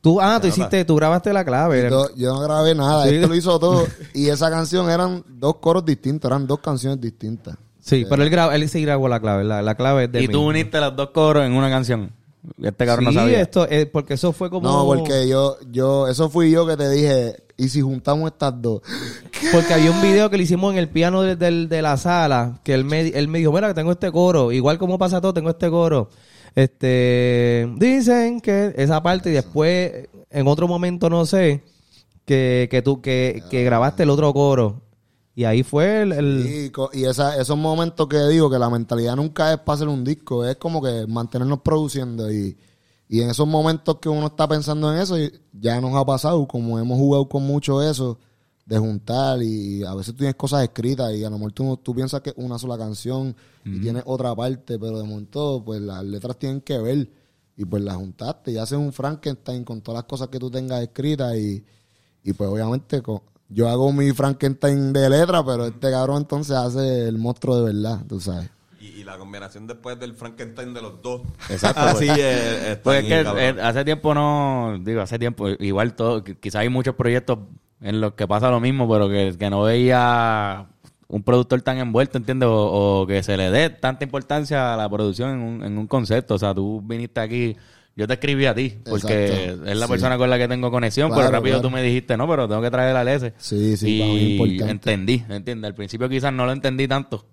[0.00, 1.88] Tú, ah, tú hiciste, tú grabaste la clave.
[1.88, 3.14] Yo, yo no grabé nada, Sí.
[3.14, 3.86] esto lo hizo todo.
[4.14, 7.56] Y esa canción eran dos coros distintos, eran dos canciones distintas.
[7.80, 9.44] Sí, pero él, grabó, él sí grabó la clave.
[9.44, 12.12] La, la clave es de Y tú uniste los dos coros en una canción.
[12.62, 13.40] Este cabrón sí, no sabía.
[13.40, 14.68] esto, eh, porque eso fue como...
[14.68, 18.82] No, porque yo, yo, eso fui yo que te dije, y si juntamos estas dos.
[19.52, 22.74] Porque había un video que le hicimos en el piano de, de la sala, que
[22.74, 24.50] él me, él me dijo, mira, que tengo este coro.
[24.52, 26.08] Igual como pasa todo, tengo este coro.
[26.56, 31.62] Este, dicen que esa parte y después, en otro momento, no sé,
[32.24, 34.80] que, que tú, que, que grabaste el otro coro.
[35.36, 36.12] Y ahí fue el...
[36.12, 39.74] el- Y, co- y esa, esos momentos que digo que la mentalidad nunca es para
[39.74, 42.32] hacer un disco, es como que mantenernos produciendo.
[42.32, 42.56] Y,
[43.14, 45.16] y en esos momentos que uno está pensando en eso,
[45.52, 48.18] ya nos ha pasado, como hemos jugado con mucho eso,
[48.66, 51.94] de juntar y a veces tú tienes cosas escritas y a lo mejor tú, tú
[51.94, 56.02] piensas que es una sola canción y tienes otra parte, pero de momento pues las
[56.04, 57.10] letras tienen que ver
[57.56, 60.82] y pues las juntaste y haces un Frankenstein con todas las cosas que tú tengas
[60.82, 61.62] escritas y,
[62.24, 67.06] y pues obviamente co- yo hago mi Frankenstein de letra, pero este cabrón entonces hace
[67.06, 68.48] el monstruo de verdad, tú sabes.
[68.84, 71.22] Y, y la combinación después del Frankenstein de los dos.
[71.48, 72.18] Exacto, Así pues.
[72.18, 73.60] es, Pues es que cabrón.
[73.60, 77.38] hace tiempo no, digo, hace tiempo, igual todo, qui- quizás hay muchos proyectos
[77.80, 80.66] en los que pasa lo mismo, pero que, que no veía
[81.08, 82.48] un productor tan envuelto, ¿entiendes?
[82.48, 85.86] O, o que se le dé tanta importancia a la producción en un, en un
[85.86, 86.34] concepto.
[86.34, 87.56] O sea, tú viniste aquí,
[87.94, 89.92] yo te escribí a ti, porque Exacto, es la sí.
[89.92, 91.68] persona con la que tengo conexión, Claro, pero rápido claro.
[91.68, 93.32] tú me dijiste, no, pero tengo que traer al S.
[93.38, 94.70] Sí, sí, para mí es y importante.
[94.72, 95.68] entendí, ¿entiendes?
[95.68, 97.24] Al principio quizás no lo entendí tanto.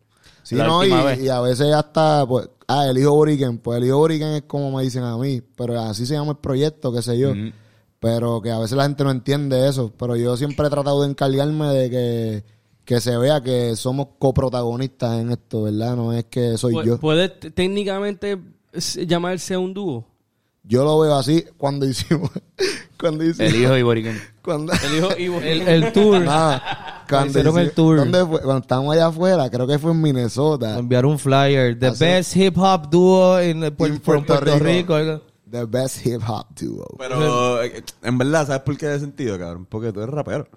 [0.44, 1.20] Sí, la no, y, última vez.
[1.20, 4.76] y a veces hasta, pues, ah, el hijo Boriken, pues el hijo Boriken es como
[4.76, 7.34] me dicen a mí, pero así se llama el proyecto, qué sé yo.
[8.00, 9.94] Pero que a veces la gente no entiende eso.
[9.96, 12.44] Pero yo siempre he tratado de encargarme de que,
[12.84, 15.96] que se vea que somos coprotagonistas en esto, ¿verdad?
[15.96, 17.00] No es que soy yo.
[17.00, 18.40] ¿Puede técnicamente
[19.06, 20.08] llamarse un dúo?
[20.64, 22.32] Yo lo veo así cuando hicimos.
[23.02, 23.52] Cuando hicimos.
[23.54, 24.22] El hijo y Boriken.
[24.42, 25.12] Cuando, El hijo
[25.42, 26.22] el, el tour.
[26.22, 27.98] Nada, cuando Hicieron el tour.
[27.98, 28.42] ¿dónde fue?
[28.42, 30.78] Cuando estábamos allá afuera, creo que fue en Minnesota.
[30.80, 31.78] Enviar un flyer.
[31.78, 34.96] The Hace- best hip hop duo in, Pu- En from Puerto, Rico.
[34.96, 35.22] algo.
[35.52, 36.88] The best hip hop duo.
[36.98, 39.66] Pero, eh, en verdad, ¿sabes por qué de sentido, cabrón?
[39.70, 40.48] Porque tú eres rapero.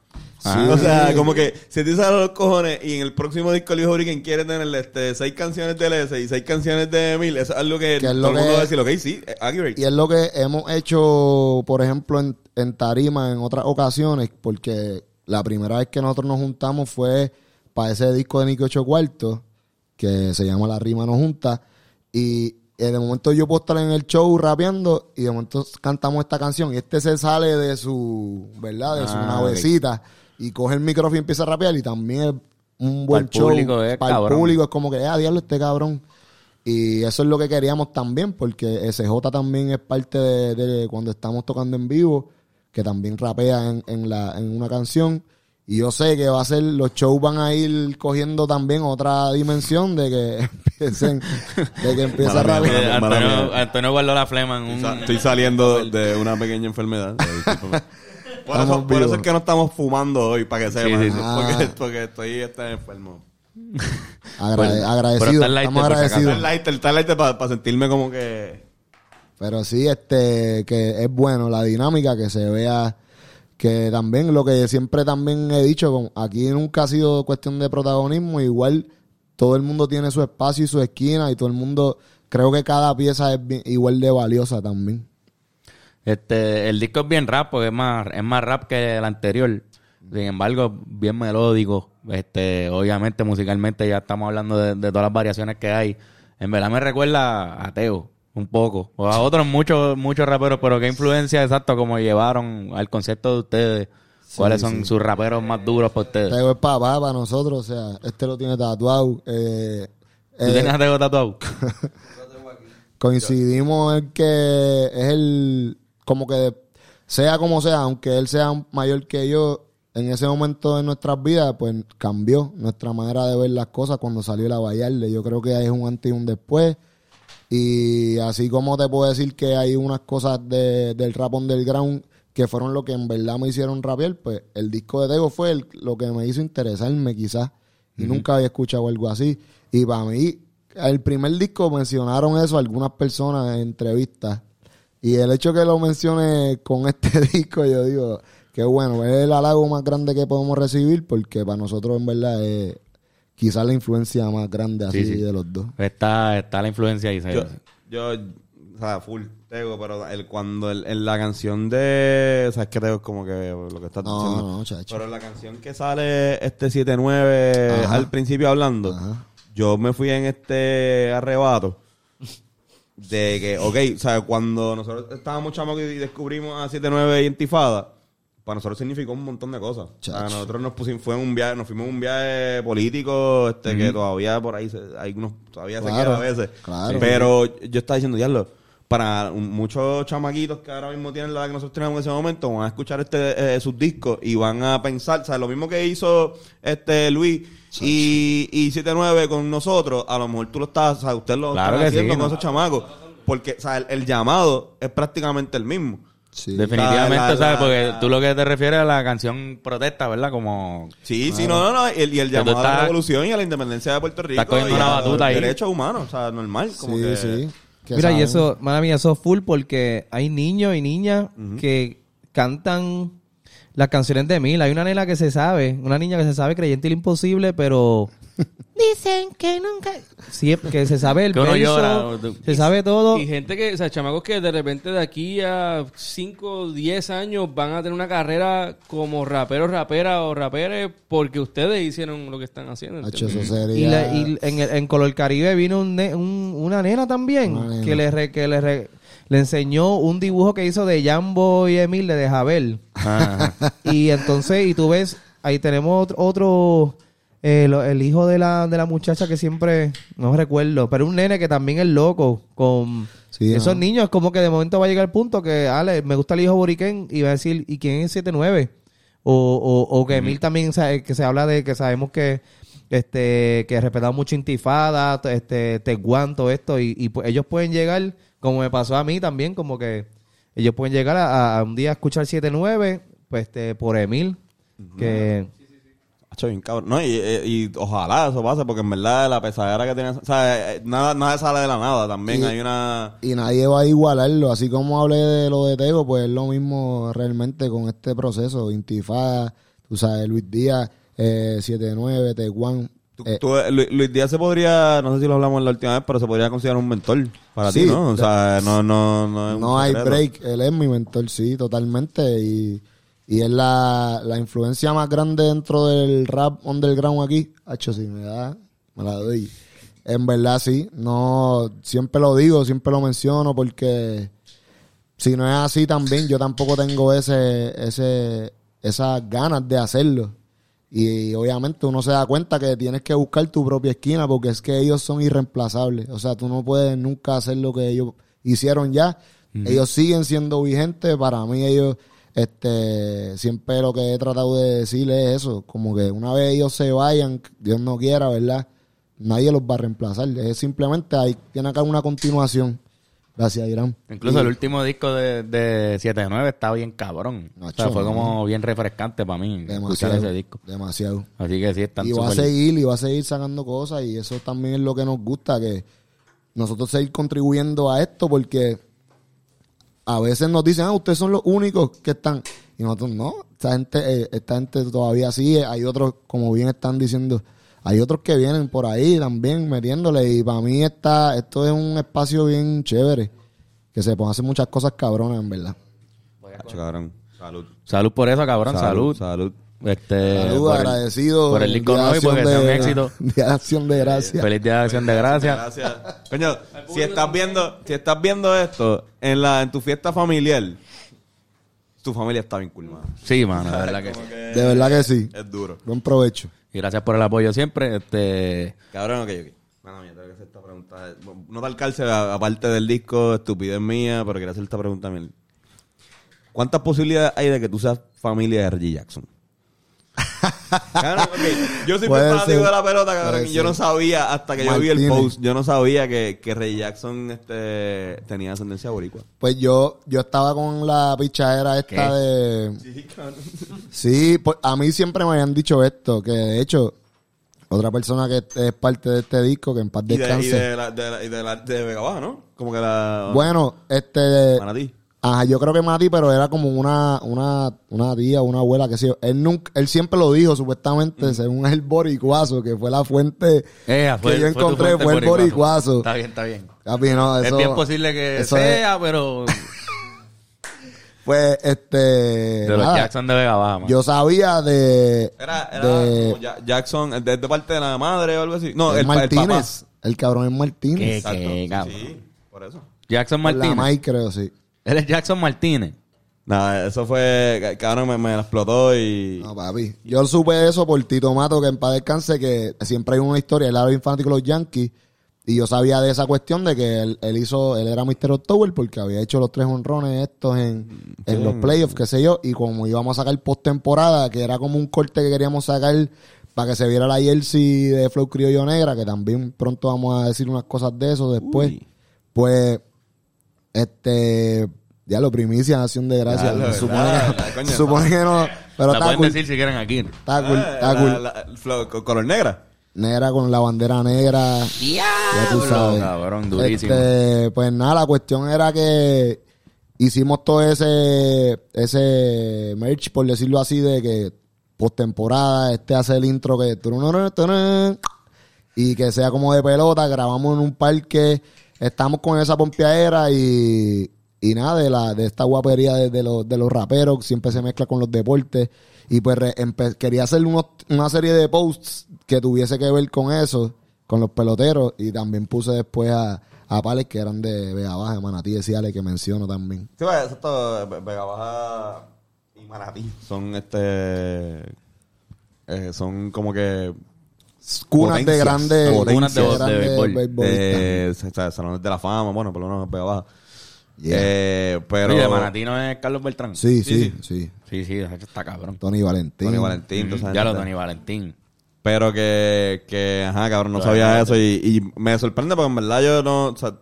[0.47, 0.69] Ah.
[0.71, 3.81] o sea, como que si te salen los cojones y en el próximo disco el
[3.81, 7.55] hijo Hurricane quiere tener este, seis canciones de S y seis canciones de Emil, eso
[7.55, 9.23] es algo que, Que es todo lo el mundo que- va a decir, ok, sí,
[9.27, 9.81] eh, accurate.
[9.81, 15.03] Y es lo que hemos hecho, por ejemplo, en, en Tarima en otras ocasiones, porque
[15.25, 17.33] la primera vez que nosotros nos juntamos fue
[17.73, 19.41] para ese disco de Nicky Ocho Cuartos,
[19.97, 21.63] que se llama La Rima No Junta,
[22.13, 26.25] y eh, de momento yo puedo estar en el show rapeando y de momento cantamos
[26.25, 28.97] esta canción y este se sale de su, ¿verdad?
[29.01, 30.03] De su Ah, navecita
[30.39, 32.35] y coge el micrófono y empieza a rapear y también es
[32.79, 33.49] un buen el show.
[33.49, 36.03] público es Para el público es como que, ah, diablo, este cabrón.
[36.65, 41.11] Y eso es lo que queríamos también, porque SJ también es parte de, de cuando
[41.11, 42.31] estamos tocando en vivo,
[42.73, 45.23] que también rapea en, en, la, en una canción.
[45.67, 49.33] Y yo sé que va a ser, los shows van a ir cogiendo también otra
[49.33, 50.39] dimensión de que
[50.79, 51.21] empiecen,
[51.83, 53.55] de que empiece a mala Antonio.
[53.55, 54.85] Antonio guardó la flema en un...
[55.01, 57.15] Estoy saliendo de una pequeña enfermedad.
[58.47, 61.03] Por eso, por eso es que no estamos fumando hoy, para que sepan.
[61.03, 61.17] sí, sí.
[61.35, 61.75] Porque, Ah.
[61.79, 63.25] porque estoy este, enfermo.
[64.39, 66.33] Agrade- Bueno, pero agradecido, está el lighter, estamos agradecidos.
[66.35, 68.67] Está lighter, está lighter para sentirme como que...
[69.39, 72.95] Pero sí, este, que es bueno la dinámica, que se vea
[73.57, 78.41] que también lo que siempre también he dicho, aquí nunca ha sido cuestión de protagonismo,
[78.41, 78.89] igual
[79.37, 82.65] todo el mundo tiene su espacio y su esquina y todo el mundo, creo que
[82.65, 85.09] cada pieza es igual de valiosa también.
[86.05, 89.65] Este, el disco es bien rap, porque es más, es más rap que el anterior.
[90.13, 91.91] Sin embargo, bien melódico.
[92.11, 95.97] Este, obviamente, musicalmente ya estamos hablando de, de todas las variaciones que hay.
[96.39, 98.91] En verdad me recuerda a Teo, un poco.
[98.97, 103.39] O a otros muchos, muchos raperos, pero qué influencia exacto como llevaron al concepto de
[103.41, 103.89] ustedes.
[104.37, 106.31] ¿Cuáles son sus raperos más duros para ustedes?
[106.31, 109.23] Teo es papá para nosotros, o sea, este lo tiene tatuado.
[109.27, 109.87] eh,
[110.37, 111.39] ¿Tú eh, tienes a Teo tatuado?
[113.05, 116.55] coincidimos en que es el como que
[117.07, 121.55] sea como sea aunque él sea mayor que yo en ese momento de nuestras vidas
[121.59, 125.53] pues cambió nuestra manera de ver las cosas cuando salió la Vallarde yo creo que
[125.63, 126.79] es un antes y un después
[127.55, 132.49] y así como te puedo decir que hay unas cosas de, del rap underground que
[132.49, 135.67] fueron lo que en verdad me hicieron rapear pues el disco de Tego fue el-
[135.75, 137.51] lo que me hizo interesarme quizás.
[137.97, 139.39] Y nunca había escuchado algo así.
[139.71, 140.39] Y para mí
[140.75, 144.41] el primer disco mencionaron eso algunas personas en entrevistas.
[145.01, 148.19] Y el hecho que lo mencione con este disco yo digo
[148.53, 152.43] que bueno es el halago más grande que podemos recibir porque para nosotros en verdad
[152.45, 152.77] es
[153.35, 155.21] quizás la influencia más grande así Sí, sí.
[155.21, 157.21] de los dos Está, está la influencia ahí.
[157.21, 157.37] ¿sabes?
[157.91, 158.23] Yo, yo,
[158.75, 162.47] o sea, full Tego, pero el, cuando el, en la canción de...
[162.49, 164.59] O sea, es que Tego es como que lo que estás No, diciendo.
[164.59, 164.95] no, chacho.
[164.97, 167.95] Pero en la canción que sale este 7-9 Ajá.
[167.95, 169.27] al principio hablando, Ajá.
[169.55, 171.79] yo me fui en este arrebato
[172.97, 177.93] de que, ok, o sea, cuando nosotros estábamos chamacos y descubrimos a 7-9 y Intifada,
[178.45, 179.89] para nosotros significó un montón de cosas.
[180.01, 180.23] Chacho.
[180.25, 184.55] nosotros nos pusimos, fue un viaje, nos fuimos un viaje político, este, que todavía por
[184.55, 186.51] ahí se, hay unos, todavía se queda a veces.
[186.63, 186.99] claro.
[187.01, 188.47] Pero yo estaba diciendo, diablo,
[188.87, 192.53] para muchos chamaquitos que ahora mismo tienen la edad que nosotros teníamos en ese momento,
[192.53, 195.67] van a escuchar este eh, sus discos y van a pensar, o sea, lo mismo
[195.67, 197.49] que hizo este Luis
[197.81, 201.53] y, y 79 con nosotros, a lo mejor tú lo estás, o sea, usted lo
[201.53, 202.27] Claro está que sí, haciendo con ¿no?
[202.27, 202.85] esos chamacos.
[203.25, 205.99] Porque, o sea, el, el llamado es prácticamente el mismo.
[206.35, 206.57] Sí.
[206.57, 207.59] Definitivamente, La- la- ¿sabes?
[207.59, 210.33] Porque la- tú lo que te refieres a la canción protesta, ¿verdad?
[210.33, 210.89] Como...
[211.03, 211.89] Sí, sí, no, no, no.
[211.97, 214.41] Y el, y el llamado a la revolución y a la independencia de Puerto Rico.
[214.43, 215.37] estás cogiendo y una batuta ahí.
[215.37, 216.73] Derechos humanos, o sea, normal.
[216.79, 217.49] Como sí, que, sí.
[217.87, 221.27] Que Mira, y eso, mala mía, eso es full porque hay niños y niñas
[221.61, 223.13] que cantan
[223.75, 224.61] las canciones de Mil.
[224.61, 228.09] Hay una nena que se sabe, una niña que se sabe creyente el imposible, pero
[228.37, 229.91] dicen que nunca.
[230.71, 232.35] Que se sabe el Que uno verso, llora.
[232.45, 233.19] se sabe todo.
[233.19, 237.55] Y gente que, o sea, chamacos que de repente de aquí a 5, 10 años
[237.55, 242.45] van a tener una carrera como raperos, raperas o raperes porque ustedes hicieron lo que
[242.45, 243.07] están haciendo.
[243.07, 243.47] Hacho, ¿entiendes?
[243.51, 243.77] eso sería...
[243.79, 247.57] Y, la- y en, el- en Color Caribe vino un ne- un- una nena también
[247.57, 247.85] Una nena.
[247.85, 248.91] que le re- que le, re-
[249.29, 252.81] le enseñó un dibujo que hizo de Jambo y Emil de Jabel.
[252.95, 253.55] Ajá.
[253.85, 256.99] Y entonces, y tú ves, ahí tenemos otro, otro,
[257.47, 261.15] eh, lo- el hijo de la, de la muchacha que siempre, no recuerdo, pero un
[261.17, 263.79] nene que también es loco con Sí, esos ajá.
[263.81, 266.41] niños, como que de momento va a llegar el punto que, Ale, me gusta el
[266.41, 268.71] hijo Boriquén y va a decir, ¿y quién es 79?
[269.25, 269.35] O,
[269.91, 272.41] o, o que Emil también, sabe- que se habla de que sabemos que
[272.91, 278.15] este que respetamos mucho Intifada, este Teguán, todo esto, y, y pues ellos pueden llegar,
[278.41, 280.07] como me pasó a mí también, como que
[280.55, 284.37] ellos pueden llegar a, a un día a escuchar 7-9, pues este, por Emil,
[284.99, 285.47] que
[286.35, 286.89] Hacho, bien cabrón.
[286.89, 290.11] No, y, y- y ojalá eso pase, porque en verdad la pesadera que tiene...
[290.11, 292.09] O sea, eh, nada, nada sale de la nada.
[292.09, 293.19] También Y- hay una...
[293.23, 294.51] Y nadie va a igualarlo.
[294.51, 298.73] Así como hablé de lo de Tego, pues es lo mismo realmente con este proceso.
[298.73, 299.55] Intifada,
[299.89, 302.91] tú sabes, Luis Díaz, eh, 7-9, Teguán.
[303.25, 306.03] Eh, eh, Luis, Luis Díaz se podría, no sé si lo hablamos la última vez,
[306.05, 308.09] pero se podría considerar un mentor para Sí, ti, ¿no?
[308.09, 310.41] O sea, no, no, no es un no hay break.
[310.45, 312.23] Él es mi mentor, sí, totalmente.
[312.41, 312.83] Y,
[313.27, 317.53] y es la, la influencia más grande dentro del rap underground aquí.
[317.65, 318.57] Hacho, si me da,
[318.95, 319.51] me la doy.
[320.05, 320.89] En verdad, sí.
[320.93, 324.31] No, siempre lo digo, siempre lo menciono porque
[325.17, 330.33] si no es así también, yo tampoco tengo ese, ese, esas ganas de hacerlo.
[330.91, 334.63] Y, obviamente uno se da cuenta que tienes que buscar tu propia esquina porque es
[334.63, 336.09] que ellos son irreemplazables.
[336.09, 339.19] O sea, tú no puedes nunca hacer lo que ellos hicieron ya.
[339.53, 341.17] Ellos siguen siendo vigentes.
[341.17, 341.97] Para mí ellos,
[342.35, 345.63] este, siempre lo que he tratado de decirles es eso.
[345.63, 348.67] Como que una vez ellos se vayan, Dios no quiera, ¿verdad?
[349.19, 350.29] Nadie los va a reemplazar.
[350.39, 352.81] Es simplemente, hay, tiene acá una continuación.
[353.37, 353.97] Gracias, Irán.
[354.11, 357.51] Incluso Y- el último disco de, de 7-9 está bien cabrón.
[357.57, 359.81] o sea, Nacho, fue como bien refrescante para mí escuchar
[360.13, 360.61] demasiado, ese disco.
[360.67, 361.25] demasiado.
[361.39, 364.05] Así que sí, están y va a súper- seguir y va a seguir sacando cosas
[364.05, 365.85] y eso también es lo que nos gusta que
[366.55, 368.79] nosotros seguir contribuyendo a esto porque
[370.07, 372.43] a veces nos dicen ah ustedes son los únicos que están
[372.79, 376.99] y nosotros no esta gente eh, esta gente todavía sigue hay otros como bien están
[376.99, 377.43] diciendo
[377.83, 381.99] hay otros que vienen por ahí también metiéndole y para mí está esto es un
[381.99, 383.31] espacio bien chévere
[383.93, 385.77] que se pueden hacer muchas cosas cabronas en verdad
[386.59, 387.13] Hacho, cabrón.
[387.37, 387.67] Salud.
[387.85, 388.79] Salud por eso, cabrón.
[388.79, 389.17] Salud.
[389.17, 389.53] Salud.
[389.85, 393.11] Este, Saludos, por el- agradecido Por el disco nuevo y porque sea un éxito.
[393.19, 395.57] Día de acción de gracias Feliz día de acción de gracias.
[395.57, 395.95] Gracias.
[396.31, 396.57] Coño,
[396.93, 400.63] si estás viendo, si estás viendo esto en la en tu fiesta familiar,
[402.03, 403.05] tu familia está bien cool, mano.
[403.23, 404.21] Sí, mano, de verdad que sí.
[404.31, 405.79] de verdad que sí Es duro.
[405.85, 407.97] buen provecho Y gracias por el apoyo siempre.
[407.97, 409.53] Este, Cabrón, ok, ok.
[409.85, 411.15] Mano mía, tengo que hacer esta pregunta.
[411.51, 415.29] No tal cárcel, aparte del disco, estupidez mía, pero quería hacer esta pregunta a mí.
[416.53, 419.27] ¿Cuántas posibilidades hay de que tú seas familia de Reggie Jackson?
[421.87, 422.65] Yo soy Puede fanático ser.
[422.67, 423.47] de la pelota, cabrón.
[423.47, 426.55] Y yo no sabía, hasta que yo vi el post, yo no sabía que, que
[426.55, 429.23] Reggie Jackson este, tenía ascendencia boricua.
[429.39, 432.15] Pues yo, yo estaba con la pichadera esta ¿Qué?
[432.15, 433.05] de...
[433.91, 436.95] Sí, pues a mí siempre me habían dicho esto, que de hecho,
[437.69, 440.57] otra persona que es parte de este disco, que en paz Y de, y descanse.
[440.59, 442.41] de, la, de, la- y de, la- de Vega Baja, ¿no?
[442.57, 443.31] Como que la...
[443.35, 444.59] Bueno, este...
[444.59, 444.93] Manatí.
[445.27, 448.99] Ajá, yo creo que Mati, pero era como una, una, una tía, una abuela, que
[448.99, 449.17] sé yo.
[449.23, 454.15] Él nunca, él siempre lo dijo, supuestamente, según el boricuazo, que fue la fuente eh,
[454.21, 455.99] fue- que yo encontré, fue el boricuazo.
[455.99, 456.67] Está bien, está bien.
[456.85, 459.47] Papi, no, es bien posible que eso es- sea, pero
[461.25, 461.97] Pues, este...
[461.97, 463.87] de los nada, Jackson de Vega Baja.
[463.87, 465.33] Yo sabía de...
[465.39, 468.73] Era, era de- como Ja- Jackson, de, de parte de la madre o algo así.
[468.77, 469.47] No, el, pa- el papá.
[469.47, 469.87] Martínez.
[470.03, 470.99] El, cabrón es Martínez.
[470.99, 471.17] ¿Qué?
[471.17, 471.39] Exacto.
[471.39, 471.95] ¿Qué, Sí, cabrón?
[471.99, 472.83] sí, por eso.
[473.09, 473.77] Jackson Por La Martínez.
[473.79, 474.53] Mai, creo, sí.
[474.85, 475.95] Él es Jackson Martínez.
[476.47, 479.41] Nada, eso fue, ca- cabrón, me, me explotó y...
[479.43, 479.95] No, papi.
[480.05, 483.69] Yo supe eso por Tito Mato, que en paz descanse, que siempre hay una historia.
[483.69, 484.91] Él era bien fanático de los Yankees.
[485.47, 488.33] Y yo sabía de esa cuestión de que él, él hizo, él era Mr.
[488.33, 492.41] October porque había hecho los tres honrones estos en, en los playoffs, qué sé yo.
[492.43, 496.09] Y como íbamos a sacar postemporada, que era como un corte que queríamos sacar
[496.55, 500.29] para que se viera la jersey de Flow Criollo Negra, que también pronto vamos a
[500.29, 501.71] decir unas cosas de eso después.
[501.73, 501.87] Uy.
[502.33, 502.81] Pues,
[503.75, 504.67] este,
[505.05, 506.25] ya lo primicia, Nación de
[506.73, 507.21] se supone,
[507.55, 508.47] que, se supone que no,
[508.79, 509.27] pero la está pueden cool.
[509.27, 509.99] decir si quieren aquí.
[509.99, 511.23] Está cool, Ah, está cool.
[511.23, 511.47] la-
[512.05, 512.65] color negra.
[512.95, 514.61] Negra con la bandera negra.
[514.81, 515.05] Ya
[515.51, 516.01] tú sabes.
[516.01, 516.95] cabrón, durísimo.
[516.95, 519.43] Este, pues nada, la cuestión era que
[519.99, 524.33] hicimos todo ese, ese merch, por decirlo así, de que
[524.77, 526.77] postemporada, este hace el intro que
[528.77, 531.43] y que sea como de pelota, grabamos en un parque,
[531.87, 536.49] estamos con esa pompeadera y, y nada, de la, de esta guapería de, de los,
[536.49, 538.71] de los raperos, siempre se mezcla con los deportes.
[539.09, 543.11] Y pues re- empe- quería hacer unos- una serie de posts que tuviese que ver
[543.11, 543.75] con eso,
[544.07, 548.15] con los peloteros, y también puse después a, a Pales que eran de Vega Baja,
[548.15, 549.89] de Manatí, de Ciales, que menciono también.
[549.99, 550.89] Sí, pues, exacto.
[550.89, 552.07] Ve- Vega Baja
[552.57, 554.61] y Manatí son este...
[555.67, 556.95] eh, son como que...
[557.89, 558.45] Cunas de Potencias.
[558.45, 562.69] grandes, Cunas de- de grandes eh, sa- sa- salones de la fama, bueno, por lo
[562.69, 563.25] menos Vega Baja.
[563.97, 564.17] Yeah.
[564.21, 565.13] Eh, pero...
[565.15, 566.57] Oye, de Manatí no es Carlos Beltrán.
[566.57, 567.85] Sí, Sí, sí, sí.
[567.85, 568.77] sí, está cabrón.
[568.77, 569.49] Tony Valentín.
[569.49, 570.55] Tony Valentín, ya lo.
[570.55, 571.35] Tony Valentín.
[571.81, 576.03] Pero que, que ajá, cabrón, no sabía eso y, y me sorprende porque en verdad
[576.03, 576.75] yo no, o sea,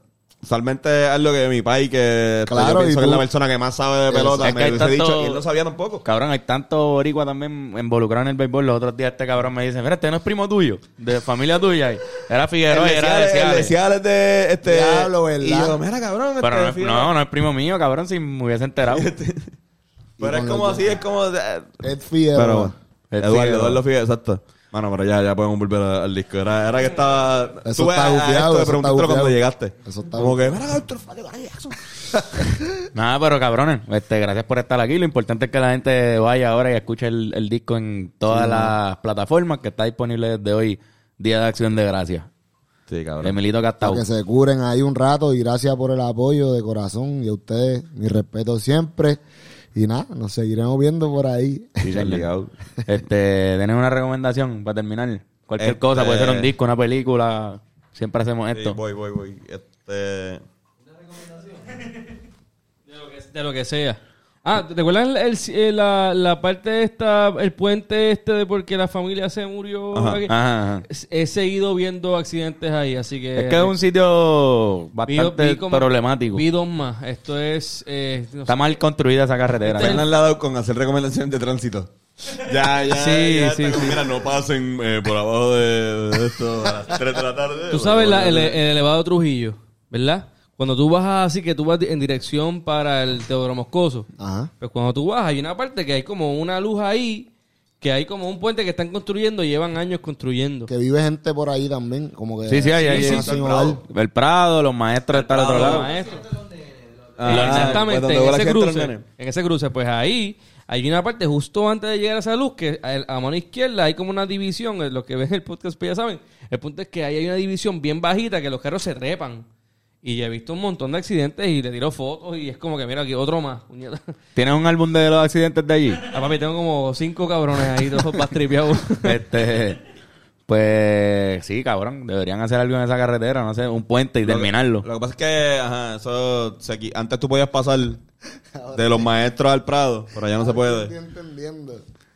[0.42, 3.58] usualmente es algo que mi pai, que Claro, yo pienso que es la persona que
[3.58, 5.62] más sabe de Es- pelota, es que me hubiese tanto- dicho y él no sabía
[5.64, 6.02] tampoco.
[6.02, 8.66] Cabrón, hay tanto boricua también involucrado en el béisbol.
[8.66, 11.58] Los otros días este cabrón me dice, mira, este no es primo tuyo, de familia
[11.60, 11.92] tuya.
[11.92, 13.68] Y Era Figueroa y era de Ciales- el de Ciales.
[13.68, 14.72] Ciales de este...
[14.74, 15.46] Diablo, ¿verdad?
[15.46, 18.18] Y yo, mira, cabrón, Pero no este es, no, no es primo mío, cabrón, si
[18.18, 18.98] me hubiese enterado.
[20.20, 21.24] Pero es como así, es como...
[21.26, 22.44] eh, Ed Figueroa.
[22.44, 22.72] Pero,
[23.10, 23.58] El Eduardo, Figueroa.
[23.58, 24.42] Eduardo Figueroa, exacto.
[24.72, 26.38] Bueno, pero ya, ya podemos volver al, disco.
[26.38, 27.60] Era, era que estaba...
[27.66, 29.74] Eso tú está gufiado, eso está cuando llegaste.
[29.86, 30.50] Eso está Como que.
[32.94, 34.96] Nada, pero cabrones, este, gracias por estar aquí.
[34.96, 38.48] Lo importante es que la gente vaya ahora y escuche el, el disco en todas
[38.48, 40.80] las plataformas que está disponible desde hoy,
[41.18, 42.24] Día de Acción de Gracias.
[42.88, 43.26] Sí, cabrón.
[43.26, 43.94] Emilito Castau.
[43.94, 47.34] Que se curen ahí un rato y gracias por el apoyo de corazón y a
[47.34, 49.18] ustedes mi respeto siempre.
[49.74, 51.68] Y nada, nos seguiremos viendo por ahí.
[51.76, 51.92] Sí.
[52.86, 55.20] Este, ¿tenés una recomendación para terminar?
[55.46, 57.60] Cualquier Este- cosa, puede ser un disco, una película.
[57.92, 58.74] Siempre hacemos Sí, esto.
[58.74, 59.38] voy, voy, voy.
[59.48, 59.92] Este...
[59.92, 60.40] De
[62.96, 63.98] lo que, de lo que sea.
[64.44, 68.76] Ah, ¿te acuerdas el- el- eh, la, la parte esta, el puente este de porque
[68.76, 69.96] la familia se murió?
[69.96, 70.24] Ajá, aquí?
[70.28, 70.82] Ajá, ajá.
[71.10, 73.38] He seguido viendo accidentes ahí, así que...
[73.42, 76.36] Es que es un sitio vi- bastante vi como- problemático.
[76.36, 77.00] Vi dos más.
[77.04, 77.84] Esto es...
[77.86, 78.58] eh, no Está sé.
[78.58, 79.78] mal construida esa carretera.
[79.78, 81.88] Este- Fernan le ha dado con hacer recomendaciones de tránsito.
[82.52, 82.96] Ya, ya.
[82.96, 83.64] Sí, ya sí.
[83.88, 87.70] Mira, no pasen eh, por abajo de, de esto a las 3 de la tarde.
[87.70, 89.54] Tú sabes la- el, el elevado Trujillo,
[89.88, 90.26] ¿verdad?
[90.62, 94.06] Cuando tú vas así que tú vas en dirección para el Teodoro Moscoso.
[94.16, 94.48] Ajá.
[94.60, 97.32] Pues cuando tú vas, hay una parte que hay como una luz ahí,
[97.80, 100.66] que hay como un puente que están construyendo, llevan años construyendo.
[100.66, 102.48] Que vive gente por ahí también, como que...
[102.48, 103.32] Sí, sí, hay, hay, sí, sí.
[103.96, 105.80] El Prado, los maestros están al otro Los lado.
[105.80, 106.20] maestros.
[107.18, 108.82] Ah, Exactamente, pues en ese los cruce.
[109.18, 110.38] En ese cruce, pues ahí
[110.68, 113.82] hay una parte justo antes de llegar a esa luz que a, a mano izquierda
[113.82, 116.20] hay como una división, eh, lo que ven en el podcast pues ya saben.
[116.50, 119.44] El punto es que ahí hay una división bien bajita que los carros se trepan.
[120.04, 122.76] Y ya he visto un montón de accidentes y le tiro fotos y es como
[122.76, 123.62] que mira aquí otro más.
[123.62, 124.00] puñeta.
[124.34, 125.94] ¿Tienes un álbum de los accidentes de allí?
[126.12, 128.76] Ah, papi, tengo como cinco cabrones ahí, todos más tripeados.
[129.04, 129.78] este,
[130.46, 132.06] pues sí, cabrón.
[132.06, 134.82] Deberían hacer algo en esa carretera, no sé, un puente y Lo que- terminarlo.
[134.84, 137.78] Lo que pasa es que, ajá, eso, se antes tú podías pasar
[138.76, 141.00] de los maestros al Prado, pero ya no se Estoy puede.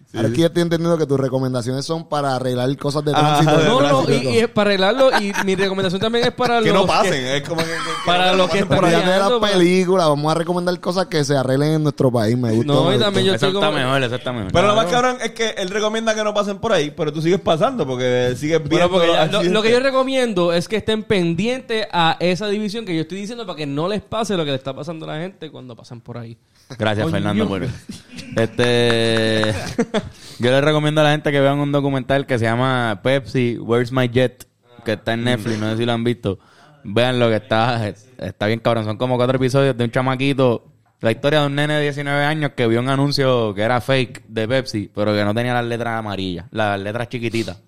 [0.07, 0.19] Entendiendo.
[0.19, 3.41] Ahora es que yo estoy entendiendo que tus recomendaciones son para arreglar cosas de Ajá,
[3.43, 3.59] tránsito.
[3.59, 5.11] de No, no, y, y es para arreglarlo.
[5.21, 7.69] Y mi recomendación también es para Que los no pasen, que- es como que...
[7.69, 7.77] que-
[8.07, 8.97] para que los que están por allá.
[8.99, 12.11] Olvídate de guiando, las para- películas, vamos a recomendar cosas que se arreglen en nuestro
[12.11, 12.37] país.
[12.39, 12.73] Me gusta.
[12.73, 13.73] No, y también yo estoy está como...
[13.73, 14.53] mejor, eso está mejor.
[14.53, 17.21] Pero lo más cabrón es que él recomienda que no pasen por ahí, pero tú
[17.21, 20.69] sigues pasando porque sigues Bueno, viendo porque los ya- lo, lo que yo recomiendo es
[20.69, 24.37] que estén pendientes a esa división que yo estoy diciendo para que no les pase
[24.37, 26.37] lo que le está pasando a la gente cuando pasan por ahí.
[26.79, 27.11] Gracias.
[27.11, 27.63] Fernando, por
[28.37, 29.55] Este.
[30.39, 33.93] Yo les recomiendo a la gente que vean un documental que se llama Pepsi, Where's
[33.93, 34.47] My Jet?
[34.85, 36.39] Que está en Netflix, no sé si lo han visto.
[36.85, 37.89] Vean lo que está.
[37.89, 38.85] Está bien cabrón.
[38.85, 40.73] Son como cuatro episodios de un chamaquito.
[41.01, 44.25] La historia de un nene de 19 años que vio un anuncio que era fake
[44.29, 47.63] de Pepsi, pero que no tenía las letras amarillas, las letras chiquititas.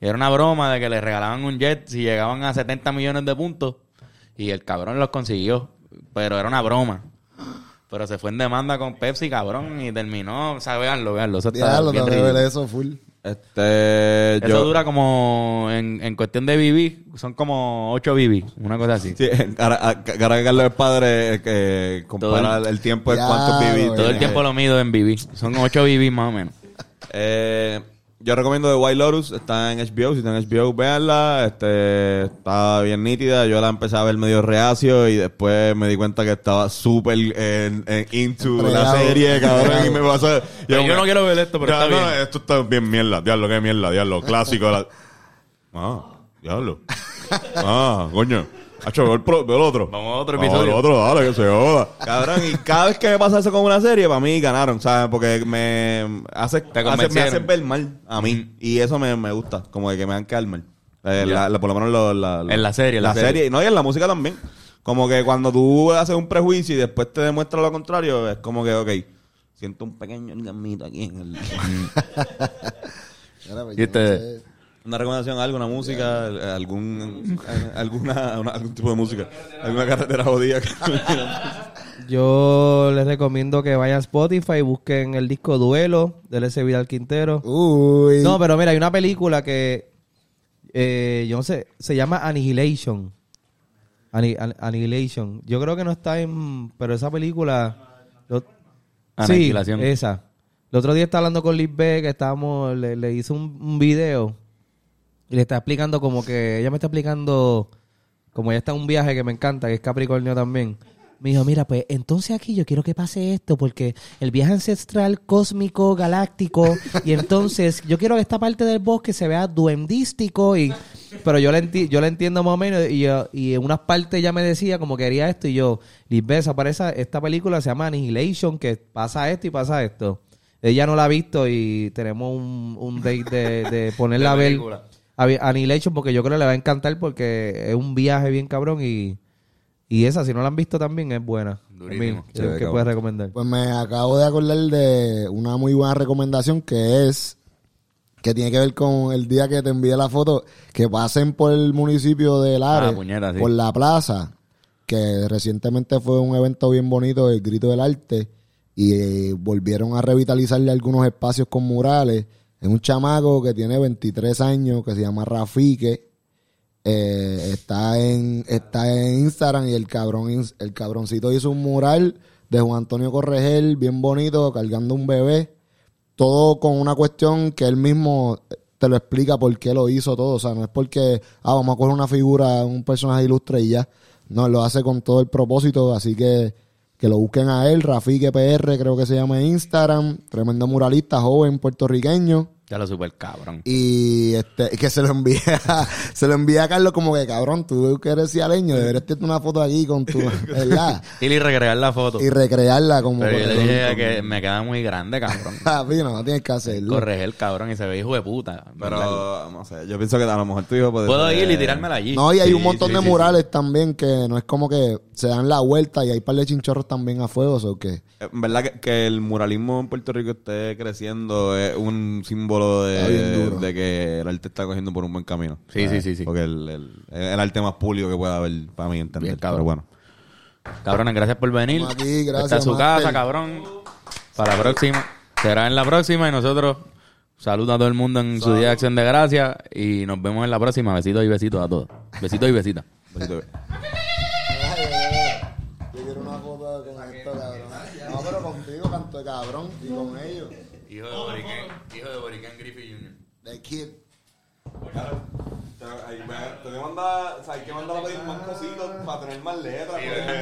[0.00, 3.24] Y era una broma de que le regalaban un jet si llegaban a 70 millones
[3.24, 3.76] de puntos.
[4.36, 5.70] Y el cabrón los consiguió.
[6.14, 7.02] Pero era una broma.
[7.90, 10.52] Pero se fue en demanda con Pepsi, cabrón, y terminó.
[10.52, 11.38] O sea, véanlo, véanlo.
[11.38, 12.38] Eso está bien tengo que ver ridículo.
[12.38, 12.92] eso full.
[13.22, 14.64] Este, Eso yo...
[14.64, 19.14] dura como, en, en cuestión de BB, son como 8 BB, una cosa así.
[19.14, 19.28] Sí,
[19.58, 23.88] ahora ahora que Carlos es padre, eh, que compara el, tiempo de Ya, cuántos güey.
[23.88, 25.18] Todo el tiempo lo mido en BB.
[25.34, 26.54] Son 8 BB más o menos.
[27.12, 27.80] Eh,
[28.22, 32.82] yo recomiendo The White Lotus, está en HBO, si está en HBO, véanla, este, está
[32.82, 36.32] bien nítida, yo la empecé a ver medio reacio y después me di cuenta que
[36.32, 40.26] estaba súper en, en- into la serie, cabrón, y me pasó...
[40.66, 42.20] Pero yo como no quiero ver esto, pero ya, está no, bien.
[42.22, 44.66] esto está bien mierda, diablo, qué mierda, diablo, clásico.
[44.66, 44.86] de la-
[45.72, 46.02] Ah,
[46.42, 46.80] diablo.
[47.56, 48.44] Ah, coño.
[48.84, 49.88] Hacho, veo el, pro- veo el otro.
[49.88, 50.72] Vamos a otro Vamos episodio.
[50.72, 51.88] al otro, dale, que se joda.
[52.04, 55.08] Cabrón, y cada vez que me pasa eso con una serie, para mí ganaron, ¿sabes?
[55.10, 57.28] Porque me hace, hace- me convencieron.
[57.28, 58.54] hace ver mal a mí.
[58.60, 60.64] Y eso me, me gusta, como de que me dan quedar mal.
[61.04, 61.34] Eh, Ya.
[61.34, 63.28] la- la- por lo menos lo- la, En la serie, la La, serie.
[63.28, 63.50] serie.
[63.50, 64.36] No, y en la música también.
[64.82, 68.64] Como que cuando tú haces un prejuicio y después te demuestra lo contrario, es como
[68.64, 68.88] que, ok,
[69.54, 71.26] siento un pequeño orgasmito aquí en el...
[73.48, 74.00] Mira, pues, ¿Y este?
[74.00, 74.42] no sé.
[74.90, 77.38] Una recomendación, alguna música, eh, algún,
[77.76, 79.28] alguna, una- algún tipo de música,
[79.62, 80.58] alguna carretera jodida.
[82.08, 86.64] Yo les recomiendo que vayan a Spotify y busquen el disco Duelo del S.
[86.64, 87.40] Vidal Quintero.
[87.44, 88.20] Uy.
[88.24, 89.92] No, pero mira, hay una película que
[90.72, 93.12] eh, yo no sé, se llama Annihilation.
[94.10, 95.40] Ani- An- Annihilation.
[95.46, 98.42] Yo creo que no está en, pero esa película lo-.
[99.28, 99.52] Sí,
[99.84, 100.24] esa.
[100.72, 103.78] El otro día estaba hablando con Liz B, que estábamos, le, le hice un, un
[103.78, 104.34] video
[105.30, 107.70] y le está explicando como que, ella me está explicando,
[108.32, 110.76] como ella está en un viaje que me encanta, que es Capricornio también.
[111.20, 115.20] Me dijo, mira, pues entonces aquí yo quiero que pase esto, porque el viaje ancestral
[115.20, 120.72] cósmico, galáctico, y entonces yo quiero que esta parte del bosque se vea duendístico, y
[121.22, 123.80] pero yo le, enti- yo le entiendo más o menos, y, yo- y en unas
[123.80, 127.88] partes ella me decía como quería esto, y yo, Lisbeth, aparece esta película se llama
[127.88, 130.22] Annihilation, que pasa esto y pasa esto.
[130.62, 134.58] Ella no la ha visto y tenemos un, un date de, de ponerla a ver.
[135.40, 138.78] Annihilation porque yo creo que le va a encantar porque es un viaje bien cabrón
[138.82, 139.18] y,
[139.88, 141.60] y esa, si no la han visto también, es buena.
[141.70, 142.24] Durísimo.
[142.32, 142.70] Que cabrón.
[142.72, 143.30] puedes recomendar.
[143.32, 147.36] Pues me acabo de acordar de una muy buena recomendación que es
[148.22, 150.44] que tiene que ver con el día que te envié la foto,
[150.74, 153.38] que pasen por el municipio de Lares, Ah, sí.
[153.38, 154.32] por la plaza,
[154.84, 158.28] que recientemente fue un evento bien bonito, el Grito del Arte,
[158.74, 162.26] y eh, volvieron a revitalizarle algunos espacios con murales.
[162.60, 166.10] Es un chamaco que tiene 23 años, que se llama Rafique.
[166.84, 172.60] Eh, está en está en Instagram y el cabrón el cabroncito hizo un mural de
[172.60, 175.54] Juan Antonio Corregel bien bonito cargando un bebé
[176.20, 178.40] todo con una cuestión que él mismo
[178.76, 180.34] te lo explica por qué lo hizo todo.
[180.34, 183.68] O sea, no es porque, ah, vamos a coger una figura, un personaje ilustre y
[183.70, 183.88] ya.
[184.28, 186.54] No, lo hace con todo el propósito, así que
[187.00, 191.58] que lo busquen a él, Rafique PR, creo que se llama Instagram, tremendo muralista, joven,
[191.58, 192.50] puertorriqueño.
[192.70, 193.62] Ya lo super cabrón.
[193.64, 195.40] Y este, que se lo envía,
[196.14, 199.40] se lo envía a Carlos como que cabrón, tú que eres cialeño, deberías tener una
[199.40, 201.02] foto aquí con tu, ¿verdad?
[201.20, 202.20] Y le recrear la foto.
[202.20, 205.54] Y recrearla como Pero yo le con- dije con- que me queda muy grande, cabrón.
[205.64, 206.94] Papi, no, no tienes que hacerlo.
[206.94, 208.64] Corregir el cabrón y se ve hijo de puta.
[208.78, 211.56] Pero, no sé, yo pienso que a lo mejor tu hijo puede Puedo ir y
[211.56, 212.14] tirármela allí.
[212.14, 214.68] No, y hay Sí, un montón sí, de sí, murales también que no es como
[214.68, 218.02] que se dan la vuelta y hay par de chinchorros también a fuego, o que
[218.20, 223.60] En verdad que, que el muralismo en Puerto Rico esté creciendo es un símbolo Está
[223.60, 225.58] de, que el arte está cogiendo por un buen camino.
[225.68, 226.24] Sí, sí, sí, sí.
[226.24, 229.30] Porque el, el, es el arte más público que pueda haber para mí entender.
[229.30, 229.56] Bien, cabrón.
[229.58, 229.84] Pero bueno.
[230.84, 231.82] Cabrones, gracias por venir.
[231.88, 233.02] Aquí, gracias, Esta es su Master.
[233.02, 233.62] casa, cabrón.
[234.36, 235.04] Para la próxima.
[235.42, 236.76] Será en la próxima y nosotros
[237.38, 240.44] saludos a todo el mundo en su día de acción de gracia y nos vemos
[240.44, 240.94] en la próxima.
[240.94, 241.88] Besitos y besitos a todos.
[242.20, 242.84] Besitos y besitas.
[243.14, 243.40] Besito.
[245.94, 247.62] Yo quiero una foto con esto, cabrón.
[248.10, 250.48] No, pero contigo, canto de cabrón, y con ellos.
[250.88, 251.52] Hijo de Borican,
[251.96, 253.12] hijo de Borican Griffith Jr.
[253.50, 253.88] The Kid.
[255.80, 259.42] Te voy a mandar, o sea, hay que mandar a pedir más cositas para tener
[259.42, 260.00] más letras.